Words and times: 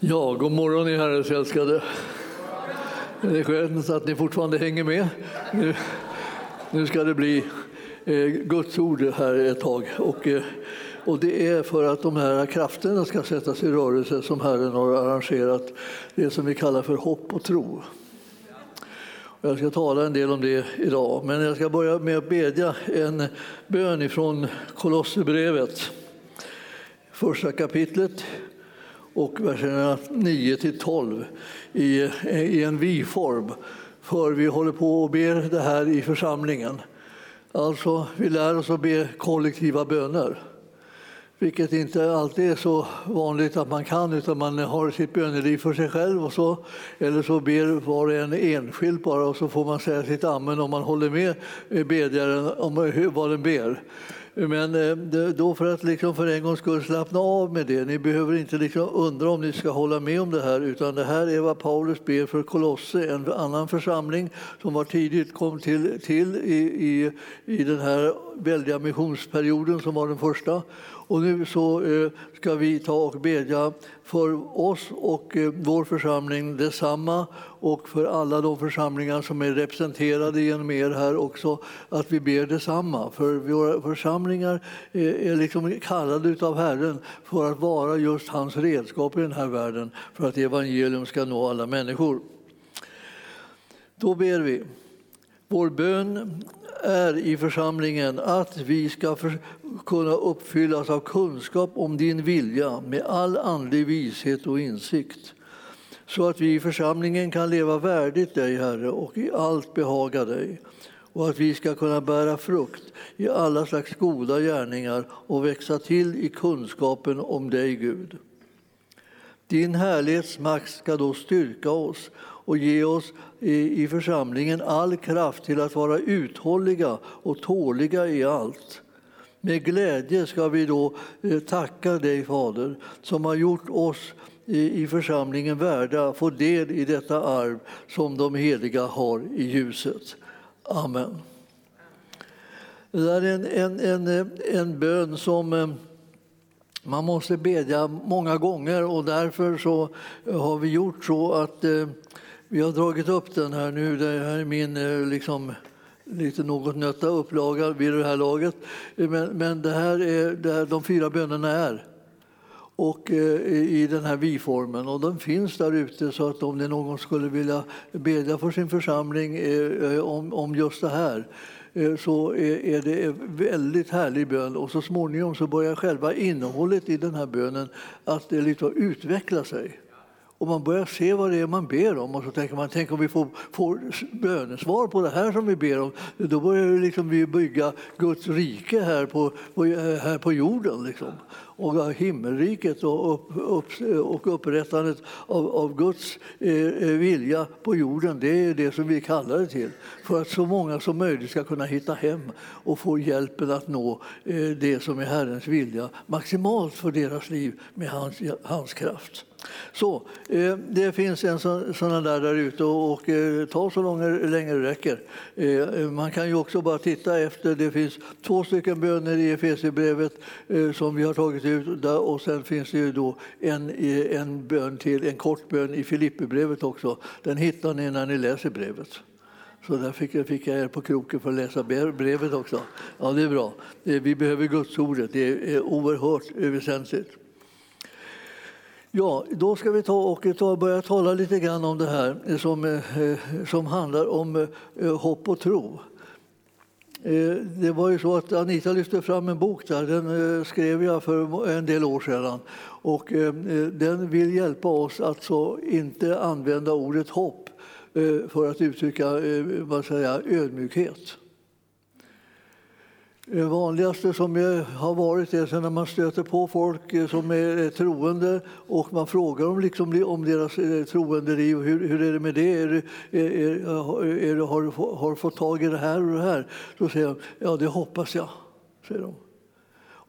Ja, 0.00 0.34
god 0.34 0.52
morgon 0.52 0.86
ni 0.86 0.96
Herrens 0.96 1.30
älskade. 1.30 1.82
Det 3.20 3.38
är 3.38 3.44
skönt 3.44 3.90
att 3.90 4.06
ni 4.06 4.14
fortfarande 4.14 4.58
hänger 4.58 4.84
med. 4.84 5.08
Nu, 5.52 5.74
nu 6.70 6.86
ska 6.86 7.04
det 7.04 7.14
bli 7.14 7.44
eh, 8.04 8.26
Guds 8.26 8.78
ord 8.78 9.02
här 9.02 9.34
ett 9.34 9.60
tag. 9.60 9.88
Och, 9.98 10.26
eh, 10.26 10.42
och 11.04 11.18
det 11.18 11.46
är 11.46 11.62
för 11.62 11.84
att 11.84 12.02
de 12.02 12.16
här 12.16 12.46
krafterna 12.46 13.04
ska 13.04 13.22
sättas 13.22 13.62
i 13.62 13.68
rörelse 13.68 14.22
som 14.22 14.40
Herren 14.40 14.72
har 14.72 14.96
arrangerat 14.96 15.72
det 16.14 16.30
som 16.30 16.46
vi 16.46 16.54
kallar 16.54 16.82
för 16.82 16.96
hopp 16.96 17.34
och 17.34 17.42
tro. 17.42 17.82
Jag 19.40 19.58
ska 19.58 19.70
tala 19.70 20.06
en 20.06 20.12
del 20.12 20.30
om 20.30 20.40
det 20.40 20.64
idag, 20.76 21.24
men 21.24 21.40
jag 21.40 21.56
ska 21.56 21.68
börja 21.68 21.98
med 21.98 22.18
att 22.18 22.28
bedja 22.28 22.74
en 22.86 23.24
bön 23.66 24.02
ifrån 24.02 24.46
Kolosserbrevet, 24.74 25.90
första 27.12 27.52
kapitlet 27.52 28.24
och 29.18 29.40
verserna 29.40 29.98
9 30.10 30.56
till 30.56 30.78
12 30.78 31.24
i, 31.72 32.00
i 32.30 32.64
en 32.64 32.78
vi-form. 32.78 33.52
För 34.02 34.32
vi 34.32 34.46
håller 34.46 34.72
på 34.72 35.02
och 35.02 35.10
ber 35.10 35.34
det 35.34 35.60
här 35.60 35.88
i 35.88 36.02
församlingen. 36.02 36.80
Alltså, 37.52 38.06
vi 38.16 38.28
lär 38.28 38.58
oss 38.58 38.70
att 38.70 38.80
be 38.80 39.08
kollektiva 39.18 39.84
böner. 39.84 40.42
Vilket 41.38 41.72
inte 41.72 42.12
alltid 42.12 42.50
är 42.50 42.56
så 42.56 42.86
vanligt 43.06 43.56
att 43.56 43.70
man 43.70 43.84
kan, 43.84 44.12
utan 44.12 44.38
man 44.38 44.58
har 44.58 44.90
sitt 44.90 45.12
böneliv 45.12 45.58
för 45.58 45.72
sig 45.72 45.88
själv. 45.88 46.24
Och 46.24 46.32
så, 46.32 46.64
eller 46.98 47.22
så 47.22 47.40
ber 47.40 47.80
var 47.80 48.06
och 48.06 48.12
en 48.12 48.32
enskilt 48.32 49.02
bara 49.02 49.26
och 49.26 49.36
så 49.36 49.48
får 49.48 49.64
man 49.64 49.80
säga 49.80 50.02
sitt 50.02 50.24
amen 50.24 50.60
om 50.60 50.70
man 50.70 50.82
håller 50.82 51.10
med 51.10 51.34
eh, 51.70 51.86
bedjaren 51.86 52.52
om 52.58 52.84
eh, 52.84 53.12
vad 53.12 53.30
den 53.30 53.42
ber. 53.42 53.82
Men 54.46 54.74
eh, 54.74 54.96
då 55.28 55.54
för 55.54 55.74
att 55.74 55.84
liksom 55.84 56.14
för 56.14 56.26
en 56.26 56.42
gångs 56.42 56.58
skull 56.58 56.84
slappna 56.84 57.18
av 57.18 57.52
med 57.52 57.66
det. 57.66 57.84
Ni 57.84 57.98
behöver 57.98 58.36
inte 58.36 58.58
liksom 58.58 58.88
undra 58.92 59.30
om 59.30 59.40
ni 59.40 59.52
ska 59.52 59.70
hålla 59.70 60.00
med 60.00 60.20
om 60.20 60.30
det 60.30 60.42
här 60.42 60.60
utan 60.60 60.94
det 60.94 61.04
här 61.04 61.26
är 61.26 61.40
vad 61.40 61.58
Paulus 61.58 62.04
ber 62.04 62.26
för 62.26 62.42
Kolosse, 62.42 63.10
en 63.10 63.32
annan 63.32 63.68
församling 63.68 64.30
som 64.62 64.74
var 64.74 64.84
tidigt 64.84 65.34
kom 65.34 65.60
till, 65.60 66.00
till 66.00 66.36
i, 66.36 66.56
i, 66.56 67.10
i 67.44 67.64
den 67.64 67.80
här 67.80 68.27
väldiga 68.38 68.78
missionsperioden 68.78 69.80
som 69.80 69.94
var 69.94 70.08
den 70.08 70.18
första. 70.18 70.62
Och 71.08 71.20
nu 71.20 71.46
så 71.46 71.82
eh, 71.82 72.10
ska 72.36 72.54
vi 72.54 72.78
ta 72.78 72.92
och 72.92 73.20
bedja 73.20 73.72
för 74.04 74.58
oss 74.60 74.88
och 74.90 75.36
eh, 75.36 75.52
vår 75.56 75.84
församling 75.84 76.56
detsamma 76.56 77.26
och 77.60 77.88
för 77.88 78.04
alla 78.04 78.40
de 78.40 78.58
församlingar 78.58 79.22
som 79.22 79.42
är 79.42 79.52
representerade 79.52 80.40
genom 80.40 80.70
er 80.70 80.90
här 80.90 81.16
också, 81.16 81.58
att 81.88 82.12
vi 82.12 82.20
ber 82.20 82.46
detsamma. 82.46 83.10
För 83.10 83.34
våra 83.34 83.80
församlingar 83.80 84.60
eh, 84.92 85.30
är 85.30 85.36
liksom 85.36 85.80
kallade 85.80 86.46
av 86.46 86.56
Herren 86.56 86.98
för 87.24 87.52
att 87.52 87.60
vara 87.60 87.96
just 87.96 88.28
hans 88.28 88.56
redskap 88.56 89.18
i 89.18 89.20
den 89.20 89.32
här 89.32 89.46
världen 89.46 89.90
för 90.14 90.28
att 90.28 90.38
evangelium 90.38 91.06
ska 91.06 91.24
nå 91.24 91.48
alla 91.48 91.66
människor. 91.66 92.20
Då 93.96 94.14
ber 94.14 94.40
vi. 94.40 94.64
Vår 95.50 95.70
bön 95.70 96.44
är 96.82 97.18
i 97.18 97.36
församlingen 97.36 98.18
att 98.18 98.56
vi 98.56 98.88
ska 98.88 99.16
kunna 99.86 100.10
uppfyllas 100.10 100.90
av 100.90 101.00
kunskap 101.00 101.70
om 101.74 101.96
din 101.96 102.22
vilja 102.22 102.80
med 102.80 103.02
all 103.02 103.36
andlig 103.36 103.86
vishet 103.86 104.46
och 104.46 104.60
insikt 104.60 105.34
så 106.06 106.28
att 106.28 106.40
vi 106.40 106.54
i 106.54 106.60
församlingen 106.60 107.30
kan 107.30 107.50
leva 107.50 107.78
värdigt 107.78 108.34
dig, 108.34 108.56
Herre, 108.56 108.90
och 108.90 109.18
i 109.18 109.30
allt 109.30 109.74
behaga 109.74 110.24
dig 110.24 110.60
och 111.12 111.28
att 111.28 111.38
vi 111.38 111.54
ska 111.54 111.74
kunna 111.74 112.00
bära 112.00 112.36
frukt 112.36 112.92
i 113.16 113.28
alla 113.28 113.66
slags 113.66 113.94
goda 113.94 114.40
gärningar 114.40 115.04
och 115.10 115.46
växa 115.46 115.78
till 115.78 116.16
i 116.16 116.28
kunskapen 116.28 117.20
om 117.20 117.50
dig, 117.50 117.76
Gud. 117.76 118.18
Din 119.46 119.74
härlighetsmakt 119.74 120.70
ska 120.70 120.96
då 120.96 121.14
styrka 121.14 121.70
oss 121.70 122.10
och 122.48 122.58
ge 122.58 122.84
oss 122.84 123.12
i 123.40 123.88
församlingen 123.88 124.62
all 124.62 124.96
kraft 124.96 125.44
till 125.44 125.60
att 125.60 125.74
vara 125.74 125.98
uthålliga 125.98 126.98
och 127.04 127.40
tåliga 127.40 128.08
i 128.08 128.24
allt. 128.24 128.82
Med 129.40 129.64
glädje 129.64 130.26
ska 130.26 130.48
vi 130.48 130.66
då 130.66 130.94
eh, 131.22 131.38
tacka 131.38 131.98
dig, 131.98 132.24
Fader, 132.24 132.76
som 133.02 133.24
har 133.24 133.34
gjort 133.34 133.70
oss 133.70 134.12
i 134.46 134.86
församlingen 134.86 135.58
värda 135.58 136.08
att 136.08 136.16
få 136.16 136.30
del 136.30 136.70
i 136.70 136.84
detta 136.84 137.22
arv 137.22 137.58
som 137.88 138.16
de 138.16 138.34
heliga 138.34 138.86
har 138.86 139.22
i 139.36 139.44
ljuset. 139.44 140.16
Amen. 140.62 141.18
Det 142.90 143.12
är 143.12 143.22
en, 143.22 143.46
en, 143.80 144.06
en, 144.08 144.30
en 144.52 144.78
bön 144.78 145.16
som 145.16 145.52
eh, 145.52 145.68
man 146.82 147.04
måste 147.04 147.36
bedja 147.36 147.86
många 147.86 148.36
gånger 148.36 148.84
och 148.84 149.04
därför 149.04 149.58
så 149.58 149.88
har 150.24 150.58
vi 150.58 150.68
gjort 150.68 151.04
så 151.04 151.32
att 151.32 151.64
eh, 151.64 151.88
vi 152.48 152.60
har 152.60 152.72
dragit 152.72 153.08
upp 153.08 153.34
den 153.34 153.52
här 153.52 153.72
nu. 153.72 153.96
Det 153.96 154.18
här 154.18 154.38
är 154.38 154.44
min 154.44 154.76
eh, 154.76 155.06
liksom, 155.06 155.52
lite 156.04 156.42
något 156.42 156.76
nötta 156.76 157.06
upplaga 157.06 157.70
vid 157.70 157.92
det 157.92 158.04
här 158.04 158.16
laget. 158.16 158.56
Men, 158.94 159.28
men 159.28 159.62
det 159.62 159.70
här 159.70 160.02
är 160.02 160.32
där 160.32 160.66
de 160.66 160.82
fyra 160.82 161.10
bönerna 161.10 161.50
är 161.50 161.84
och 162.76 163.10
eh, 163.10 163.42
i 163.52 163.86
den 163.90 164.04
här 164.04 164.16
vi-formen. 164.16 164.88
Och 164.88 165.00
de 165.00 165.18
finns 165.18 165.56
där 165.56 165.72
ute 165.72 166.12
så 166.12 166.28
att 166.28 166.42
om 166.42 166.58
det 166.58 166.68
någon 166.68 166.98
skulle 166.98 167.28
vilja 167.28 167.64
bedja 167.92 168.38
för 168.38 168.50
sin 168.50 168.68
församling 168.68 169.36
eh, 169.36 169.92
eh 169.92 170.00
om, 170.00 170.32
om 170.32 170.54
just 170.54 170.80
det 170.80 170.88
här 170.88 171.26
eh, 171.72 171.96
så 171.96 172.34
är 172.34 172.82
det 172.82 173.04
en 173.04 173.36
väldigt 173.36 173.90
härlig 173.90 174.28
bön 174.28 174.56
och 174.56 174.70
så 174.70 174.82
småningom 174.82 175.34
så 175.34 175.46
börjar 175.46 175.74
själva 175.74 176.14
innehållet 176.14 176.88
i 176.88 176.96
den 176.96 177.14
här 177.14 177.26
bönen 177.26 177.68
att 178.04 178.32
liksom 178.32 178.72
utveckla 178.76 179.44
sig 179.44 179.80
och 180.38 180.46
man 180.46 180.64
börjar 180.64 180.84
se 180.84 181.14
vad 181.14 181.30
det 181.30 181.36
är 181.36 181.46
man 181.46 181.66
ber 181.66 181.98
om 181.98 182.14
och 182.14 182.24
så 182.24 182.30
tänker 182.30 182.56
man, 182.56 182.68
tänk 182.68 182.92
om 182.92 183.00
vi 183.00 183.08
får, 183.08 183.28
får 183.52 183.80
bönesvar 184.12 184.86
på 184.86 185.02
det 185.02 185.10
här 185.10 185.32
som 185.32 185.46
vi 185.46 185.56
ber 185.56 185.80
om. 185.80 185.92
Då 186.16 186.40
börjar 186.40 186.78
liksom 186.78 187.08
vi 187.08 187.26
bygga 187.26 187.72
Guds 187.96 188.28
rike 188.28 188.80
här 188.80 189.06
på, 189.06 189.32
här 190.02 190.18
på 190.18 190.32
jorden. 190.32 190.84
Liksom. 190.84 191.12
Och 191.60 191.92
himmelriket 191.92 192.84
och, 192.84 193.14
upp, 193.14 193.30
upp, 193.36 193.80
och 194.04 194.34
upprättandet 194.34 195.02
av, 195.26 195.46
av 195.46 195.76
Guds 195.76 196.18
eh, 196.38 196.66
eh, 196.66 196.88
vilja 196.88 197.46
på 197.62 197.76
jorden, 197.76 198.20
det 198.20 198.44
är 198.44 198.54
det 198.54 198.74
som 198.74 198.88
vi 198.88 199.00
kallar 199.00 199.38
det 199.38 199.46
till. 199.46 199.70
För 200.04 200.20
att 200.20 200.28
så 200.28 200.46
många 200.46 200.80
som 200.80 200.98
möjligt 200.98 201.30
ska 201.30 201.44
kunna 201.44 201.64
hitta 201.64 201.94
hem 201.94 202.20
och 202.40 202.78
få 202.78 202.98
hjälpen 202.98 203.50
att 203.50 203.68
nå 203.68 204.02
eh, 204.24 204.34
det 204.34 204.82
som 204.82 204.98
är 204.98 205.04
Herrens 205.04 205.46
vilja 205.46 205.88
maximalt 206.06 206.74
för 206.74 206.90
deras 206.90 207.30
liv 207.30 207.60
med 207.74 207.88
hans, 207.88 208.22
hans 208.42 208.74
kraft. 208.74 209.24
Så, 209.72 210.02
eh, 210.28 210.56
det 210.56 210.92
finns 210.92 211.24
en 211.24 211.38
sån, 211.38 212.04
där 212.04 212.20
där 212.20 212.34
ute 212.34 212.64
och, 212.64 212.92
och 212.92 213.08
eh, 213.08 213.46
ta 213.46 213.70
så 213.70 213.96
länge 214.26 214.52
det 214.54 214.62
räcker. 214.62 215.00
Eh, 215.34 215.48
eh, 215.48 215.90
man 215.90 216.10
kan 216.10 216.28
ju 216.28 216.34
också 216.34 216.62
bara 216.62 216.78
titta 216.78 217.18
efter, 217.18 217.54
det 217.54 217.70
finns 217.70 217.98
två 218.22 218.44
stycken 218.44 218.80
böner 218.80 219.16
i 219.16 219.30
Efesierbrevet 219.30 220.12
eh, 220.48 220.72
som 220.72 220.94
vi 220.94 221.02
har 221.02 221.14
tagit 221.14 221.44
ut 221.44 221.84
och 221.84 222.20
sen 222.20 222.44
finns 222.44 222.70
det 222.70 222.78
ju 222.78 222.92
då 222.92 223.16
en, 223.40 223.70
eh, 223.70 224.20
en, 224.20 224.46
bön 224.46 224.76
till, 224.76 225.06
en 225.06 225.16
kort 225.16 225.48
bön 225.48 225.74
i 225.74 225.84
Filipperbrevet 225.84 226.62
också. 226.62 226.98
Den 227.22 227.36
hittar 227.36 227.74
ni 227.74 227.90
när 227.90 228.06
ni 228.06 228.18
läser 228.18 228.50
brevet. 228.50 228.88
Så 229.66 229.76
där 229.76 229.92
fick, 229.92 230.26
fick 230.26 230.46
jag 230.46 230.58
er 230.58 230.68
på 230.68 230.80
kroken 230.80 231.20
för 231.20 231.28
att 231.30 231.36
läsa 231.36 231.62
brevet 231.92 232.32
också. 232.32 232.60
Ja, 232.98 233.12
det 233.12 233.22
är 233.22 233.28
bra. 233.28 233.52
Vi 233.82 234.14
behöver 234.14 234.46
Guds 234.46 234.78
ordet. 234.78 235.12
Det 235.12 235.54
är 235.54 235.60
oerhört 235.60 236.30
väsentligt. 236.34 237.27
Ja, 238.90 239.24
då 239.30 239.56
ska 239.56 239.70
vi 239.70 239.82
ta 239.82 240.02
och 240.02 240.26
ta, 240.38 240.56
börja 240.56 240.82
tala 240.82 241.14
lite 241.14 241.40
grann 241.40 241.64
om 241.64 241.78
det 241.78 241.86
här 241.86 242.38
som, 242.38 242.64
eh, 242.64 243.44
som 243.46 243.66
handlar 243.66 244.08
om 244.08 244.48
eh, 244.80 244.96
hopp 244.96 245.28
och 245.28 245.40
tro. 245.40 245.78
Eh, 247.02 247.34
det 247.60 247.72
var 247.72 247.90
ju 247.90 247.98
så 247.98 248.16
att 248.16 248.32
Anita 248.32 248.72
lyfte 248.72 249.02
fram 249.02 249.28
en 249.28 249.38
bok 249.38 249.66
där, 249.66 249.82
den 249.82 250.44
skrev 250.44 250.84
jag 250.84 251.02
för 251.02 251.48
en 251.50 251.66
del 251.66 251.84
år 251.84 252.00
sedan. 252.00 252.38
Och 252.82 253.12
den 253.72 254.10
vill 254.10 254.34
hjälpa 254.34 254.68
oss 254.68 255.00
att 255.00 255.22
så 255.22 255.58
inte 255.62 256.20
använda 256.20 256.72
ordet 256.72 257.08
hopp 257.08 257.50
för 258.28 258.50
att 258.50 258.60
uttrycka 258.60 259.06
vad 259.60 259.84
säger, 259.84 260.22
ödmjukhet. 260.26 261.18
Det 263.30 263.44
vanligaste 263.44 264.14
som 264.14 264.36
har 264.76 264.94
varit 264.94 265.34
är 265.34 265.60
när 265.60 265.70
man 265.70 265.86
stöter 265.86 266.22
på 266.22 266.48
folk 266.48 266.92
eh, 266.92 267.06
som 267.06 267.30
är 267.30 267.64
eh, 267.64 267.68
troende 267.68 268.40
och 268.48 268.92
man 268.92 269.06
frågar 269.06 269.46
dem 269.46 269.60
liksom 269.60 270.04
om 270.04 270.24
deras 270.24 270.58
eh, 270.58 270.84
troendeliv. 270.84 271.56
Hur, 271.56 271.88
hur 271.88 272.02
är 272.02 272.12
det 272.12 272.20
med 272.20 272.34
det? 272.34 272.52
Är, 272.52 272.82
är, 273.10 273.30
är, 273.30 274.36
har, 274.46 274.62
du, 274.62 274.70
har 274.96 275.10
du 275.10 275.16
fått 275.16 275.36
tag 275.36 275.62
i 275.62 275.66
det 275.66 275.78
här 275.78 276.02
och 276.02 276.12
det 276.12 276.22
här? 276.22 276.46
Då 276.78 276.88
säger 276.88 277.06
de, 277.06 277.16
ja 277.38 277.56
det 277.56 277.66
hoppas 277.66 278.14
jag. 278.14 278.28
Säger 278.88 279.00
de. 279.00 279.14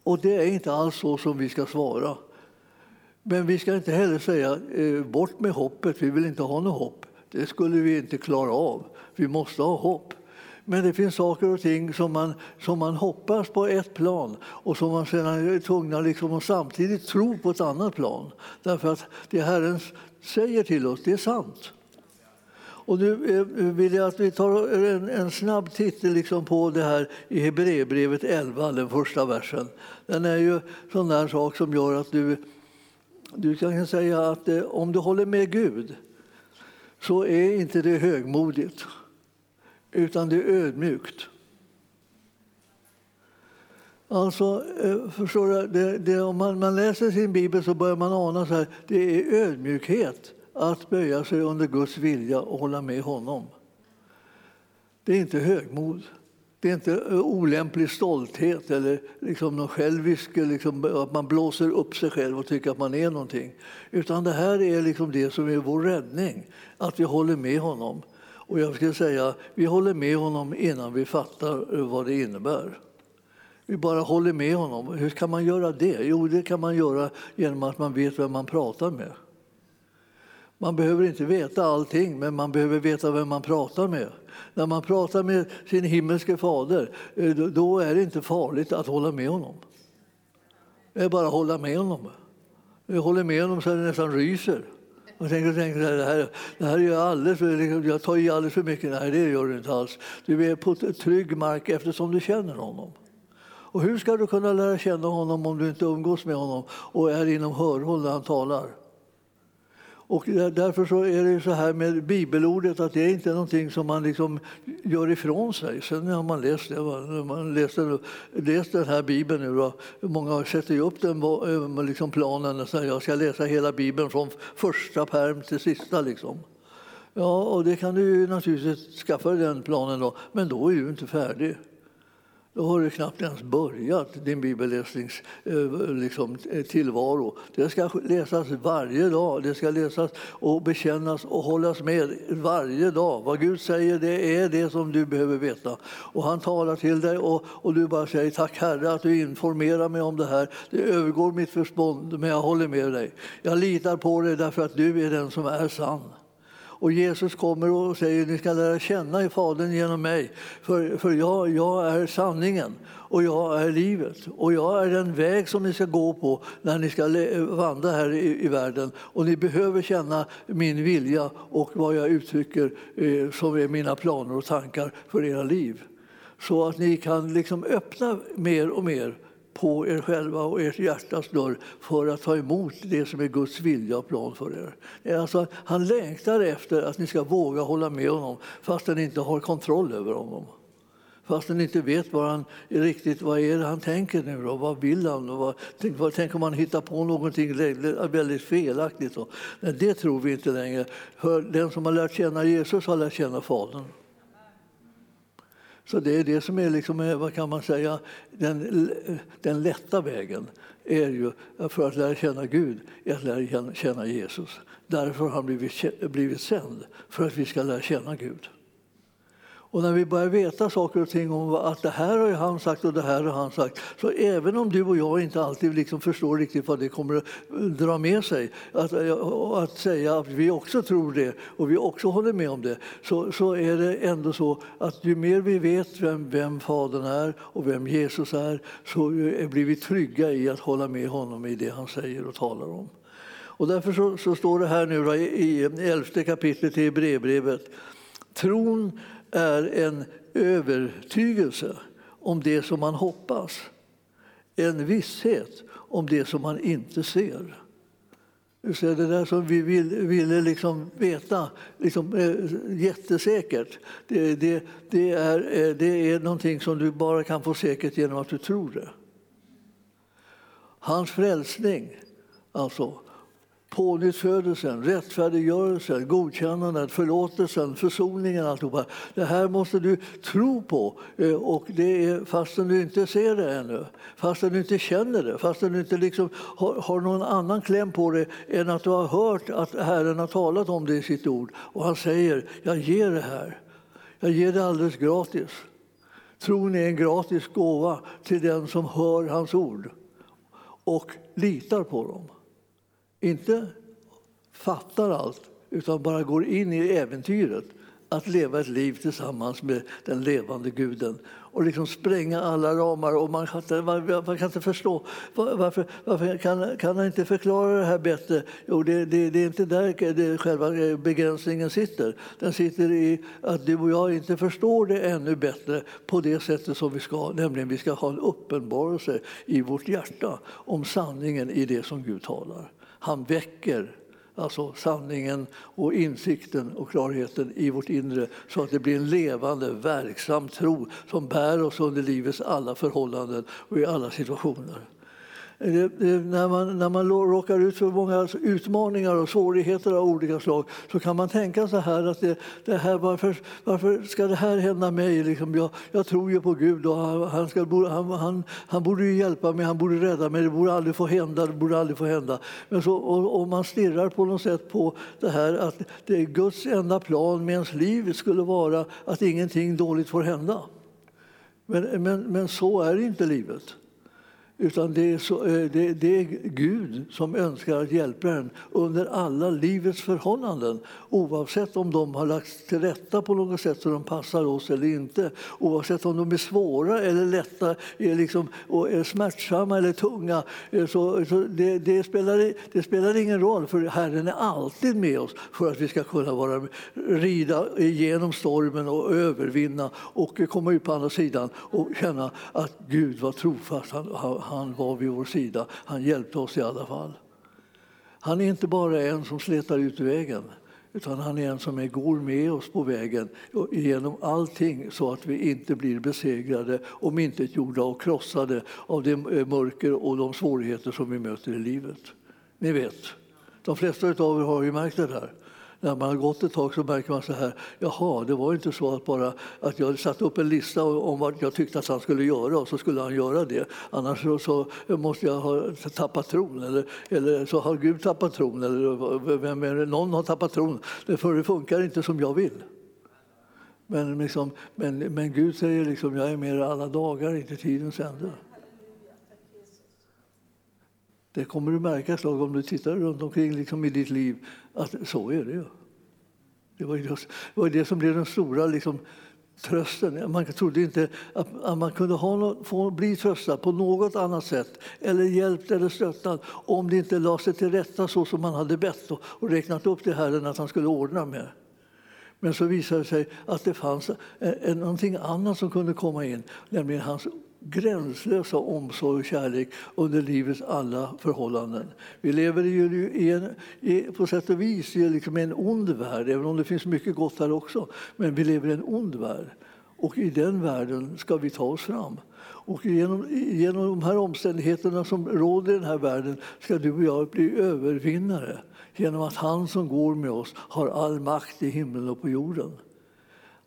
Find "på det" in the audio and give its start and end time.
26.45-26.83, 287.92-288.26, 326.07-326.40, 364.71-365.30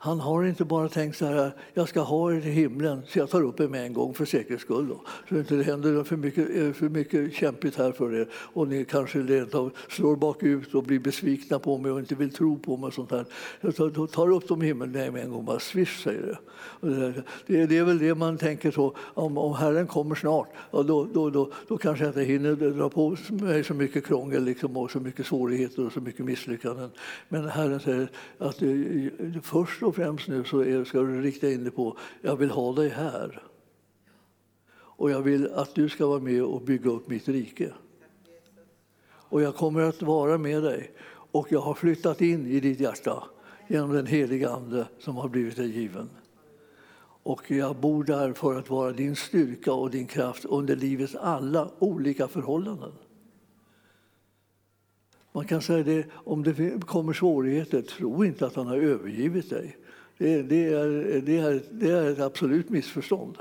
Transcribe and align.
Han 0.05 0.21
har 0.21 0.45
inte 0.45 0.65
bara 0.65 0.89
tänkt 0.89 1.17
så 1.17 1.27
här, 1.27 1.53
jag 1.75 1.89
ska 1.89 2.01
ha 2.01 2.33
er 2.33 2.47
i 2.47 2.51
himlen 2.51 3.03
så 3.09 3.19
jag 3.19 3.31
tar 3.31 3.43
upp 3.43 3.61
er 3.61 3.69
med 3.69 3.85
en 3.87 3.93
gång 3.93 4.15
för 4.15 4.25
säkerhets 4.25 4.63
skull. 4.63 4.89
Då. 4.89 5.01
Så 5.29 5.39
inte 5.39 5.55
det 5.55 5.63
händer 5.63 6.05
för 6.05 6.17
mycket, 6.17 6.57
eh, 6.57 6.73
för 6.73 6.89
mycket 6.89 7.35
kämpigt 7.35 7.77
här 7.77 7.93
för 7.93 8.15
er 8.15 8.29
och 8.35 8.69
ni 8.69 8.85
kanske 8.85 9.19
rent 9.19 9.55
av 9.55 9.71
slår 9.89 10.17
bakut 10.17 10.75
och 10.75 10.83
blir 10.83 10.99
besvikna 10.99 11.59
på 11.59 11.79
mig 11.79 11.91
och 11.93 11.99
inte 11.99 12.15
vill 12.15 12.33
tro 12.33 12.59
på 12.59 12.77
mig. 12.77 12.87
Och 12.87 12.95
sånt 12.95 13.11
här. 13.11 13.25
Jag 13.61 14.11
tar 14.13 14.33
upp 14.33 14.49
dem 14.49 14.63
i 14.63 14.67
himlen 14.67 14.93
med 14.93 15.17
en 15.25 15.31
gång, 15.31 15.45
bara 15.45 15.61
swish 15.61 16.03
säger 16.03 16.39
det. 16.81 17.23
Det, 17.47 17.67
det 17.67 17.79
är 17.79 17.85
väl 17.85 17.99
det 17.99 18.15
man 18.15 18.39
tänker 18.39 18.71
så, 18.71 18.95
om, 18.99 19.39
om 19.39 19.55
Herren 19.55 19.87
kommer 19.87 20.15
snart, 20.15 20.49
ja, 20.71 20.83
då, 20.83 21.09
då, 21.13 21.31
då, 21.31 21.53
då 21.69 21.79
kanske 21.79 22.05
jag 22.05 22.11
inte 22.11 22.23
hinner 22.23 22.55
dra 22.55 22.89
på 22.89 23.17
mig 23.31 23.65
så 23.65 23.75
mycket 23.75 24.07
krångel 24.07 24.45
liksom, 24.45 24.77
och 24.77 24.91
så 24.91 25.01
mycket 25.01 25.27
svårigheter 25.27 25.87
och 25.87 25.93
så 25.93 26.01
mycket 26.01 26.25
misslyckanden. 26.25 26.91
Men 27.29 27.49
Herren 27.49 27.81
säger 27.81 28.11
att 28.39 28.63
eh, 28.63 28.69
först 29.43 29.83
och 29.83 29.92
främst 29.93 30.29
nu 30.29 30.45
så 30.45 30.85
ska 30.85 31.01
du 31.01 31.23
rikta 31.23 31.51
in 31.51 31.63
dig 31.65 31.73
på 31.73 31.97
jag 32.21 32.37
vill 32.37 32.51
ha 32.51 32.73
dig 32.73 32.89
här. 32.89 33.43
Och 34.75 35.11
jag 35.11 35.23
vill 35.23 35.53
att 35.53 35.75
du 35.75 35.89
ska 35.89 36.07
vara 36.07 36.21
med 36.21 36.43
och 36.43 36.63
bygga 36.63 36.91
upp 36.91 37.09
mitt 37.09 37.29
rike. 37.29 37.73
Och 39.05 39.43
jag 39.43 39.57
kommer 39.57 39.81
att 39.81 40.03
vara 40.03 40.39
med 40.39 40.63
dig. 40.63 40.91
Och 41.09 41.53
jag 41.53 41.61
har 41.61 41.75
flyttat 41.75 42.21
in 42.21 42.47
i 42.47 42.61
ditt 42.61 42.81
hjärta 42.81 43.25
genom 43.69 43.93
den 43.93 44.07
heliga 44.07 44.51
Ande 44.51 44.87
som 44.99 45.17
har 45.17 45.29
blivit 45.29 45.57
dig 45.57 45.79
given. 45.79 46.11
Och 47.23 47.51
jag 47.51 47.77
bor 47.77 48.05
där 48.05 48.33
för 48.33 48.59
att 48.59 48.71
vara 48.71 48.93
din 48.93 49.17
styrka 49.17 49.73
och 49.73 49.91
din 49.91 50.07
kraft 50.07 50.45
under 50.45 50.77
livets 50.77 51.15
alla 51.15 51.71
olika 51.79 52.29
förhållanden. 52.29 52.93
Man 55.33 55.47
kan 55.47 55.63
säga 55.63 55.85
det, 55.85 56.07
om 56.13 56.43
det 56.43 56.87
kommer 56.87 57.13
svårigheter, 57.13 57.83
tro 57.83 58.25
inte 58.25 58.47
att 58.47 58.55
han 58.55 58.67
har 58.67 58.77
övergivit 58.77 59.51
dig. 59.51 59.77
Det, 60.23 60.43
det, 60.43 60.65
är, 60.67 61.21
det, 61.21 61.39
är, 61.39 61.63
det 61.71 61.91
är 61.91 62.11
ett 62.11 62.21
absolut 62.21 62.71
missförstånd. 62.71 63.39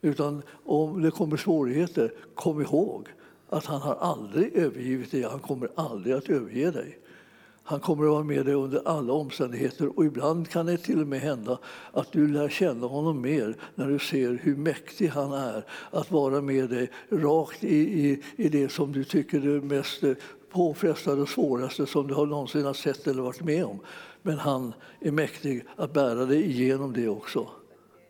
Utan 0.00 0.42
om 0.64 1.02
det 1.02 1.10
kommer 1.10 1.36
svårigheter, 1.36 2.12
kom 2.34 2.60
ihåg 2.60 3.08
att 3.48 3.64
han 3.64 3.80
har 3.80 3.94
aldrig 3.94 4.54
övergivit 4.54 5.10
dig. 5.10 5.22
Han 5.22 5.40
kommer 5.40 5.68
aldrig 5.74 6.14
att 6.14 6.28
överge 6.28 6.70
dig. 6.70 6.98
Han 7.62 7.80
kommer 7.80 8.04
att 8.04 8.10
vara 8.10 8.24
med 8.24 8.46
dig 8.46 8.54
under 8.54 8.88
alla 8.88 9.12
omständigheter 9.12 9.98
och 9.98 10.04
ibland 10.04 10.48
kan 10.48 10.66
det 10.66 10.76
till 10.76 11.00
och 11.00 11.08
med 11.08 11.20
hända 11.20 11.58
att 11.92 12.12
du 12.12 12.28
lär 12.28 12.48
känna 12.48 12.86
honom 12.86 13.20
mer 13.20 13.56
när 13.74 13.88
du 13.88 13.98
ser 13.98 14.40
hur 14.42 14.56
mäktig 14.56 15.08
han 15.08 15.32
är 15.32 15.64
att 15.90 16.10
vara 16.10 16.40
med 16.40 16.68
dig 16.68 16.90
rakt 17.10 17.64
i, 17.64 17.76
i, 17.76 18.22
i 18.36 18.48
det 18.48 18.68
som 18.68 18.92
du 18.92 19.04
tycker 19.04 19.46
är 19.46 19.60
mest 19.60 20.04
påfrestande 20.50 21.22
och 21.22 21.28
svåraste 21.28 21.86
som 21.86 22.06
du 22.06 22.14
har 22.14 22.26
någonsin 22.26 22.64
har 22.64 22.74
sett 22.74 23.06
eller 23.06 23.22
varit 23.22 23.44
med 23.44 23.64
om. 23.64 23.80
Men 24.22 24.38
han 24.38 24.74
är 25.00 25.10
mäktig 25.10 25.64
att 25.76 25.92
bära 25.92 26.24
dig 26.24 26.44
igenom 26.44 26.92
det 26.92 27.08
också. 27.08 27.48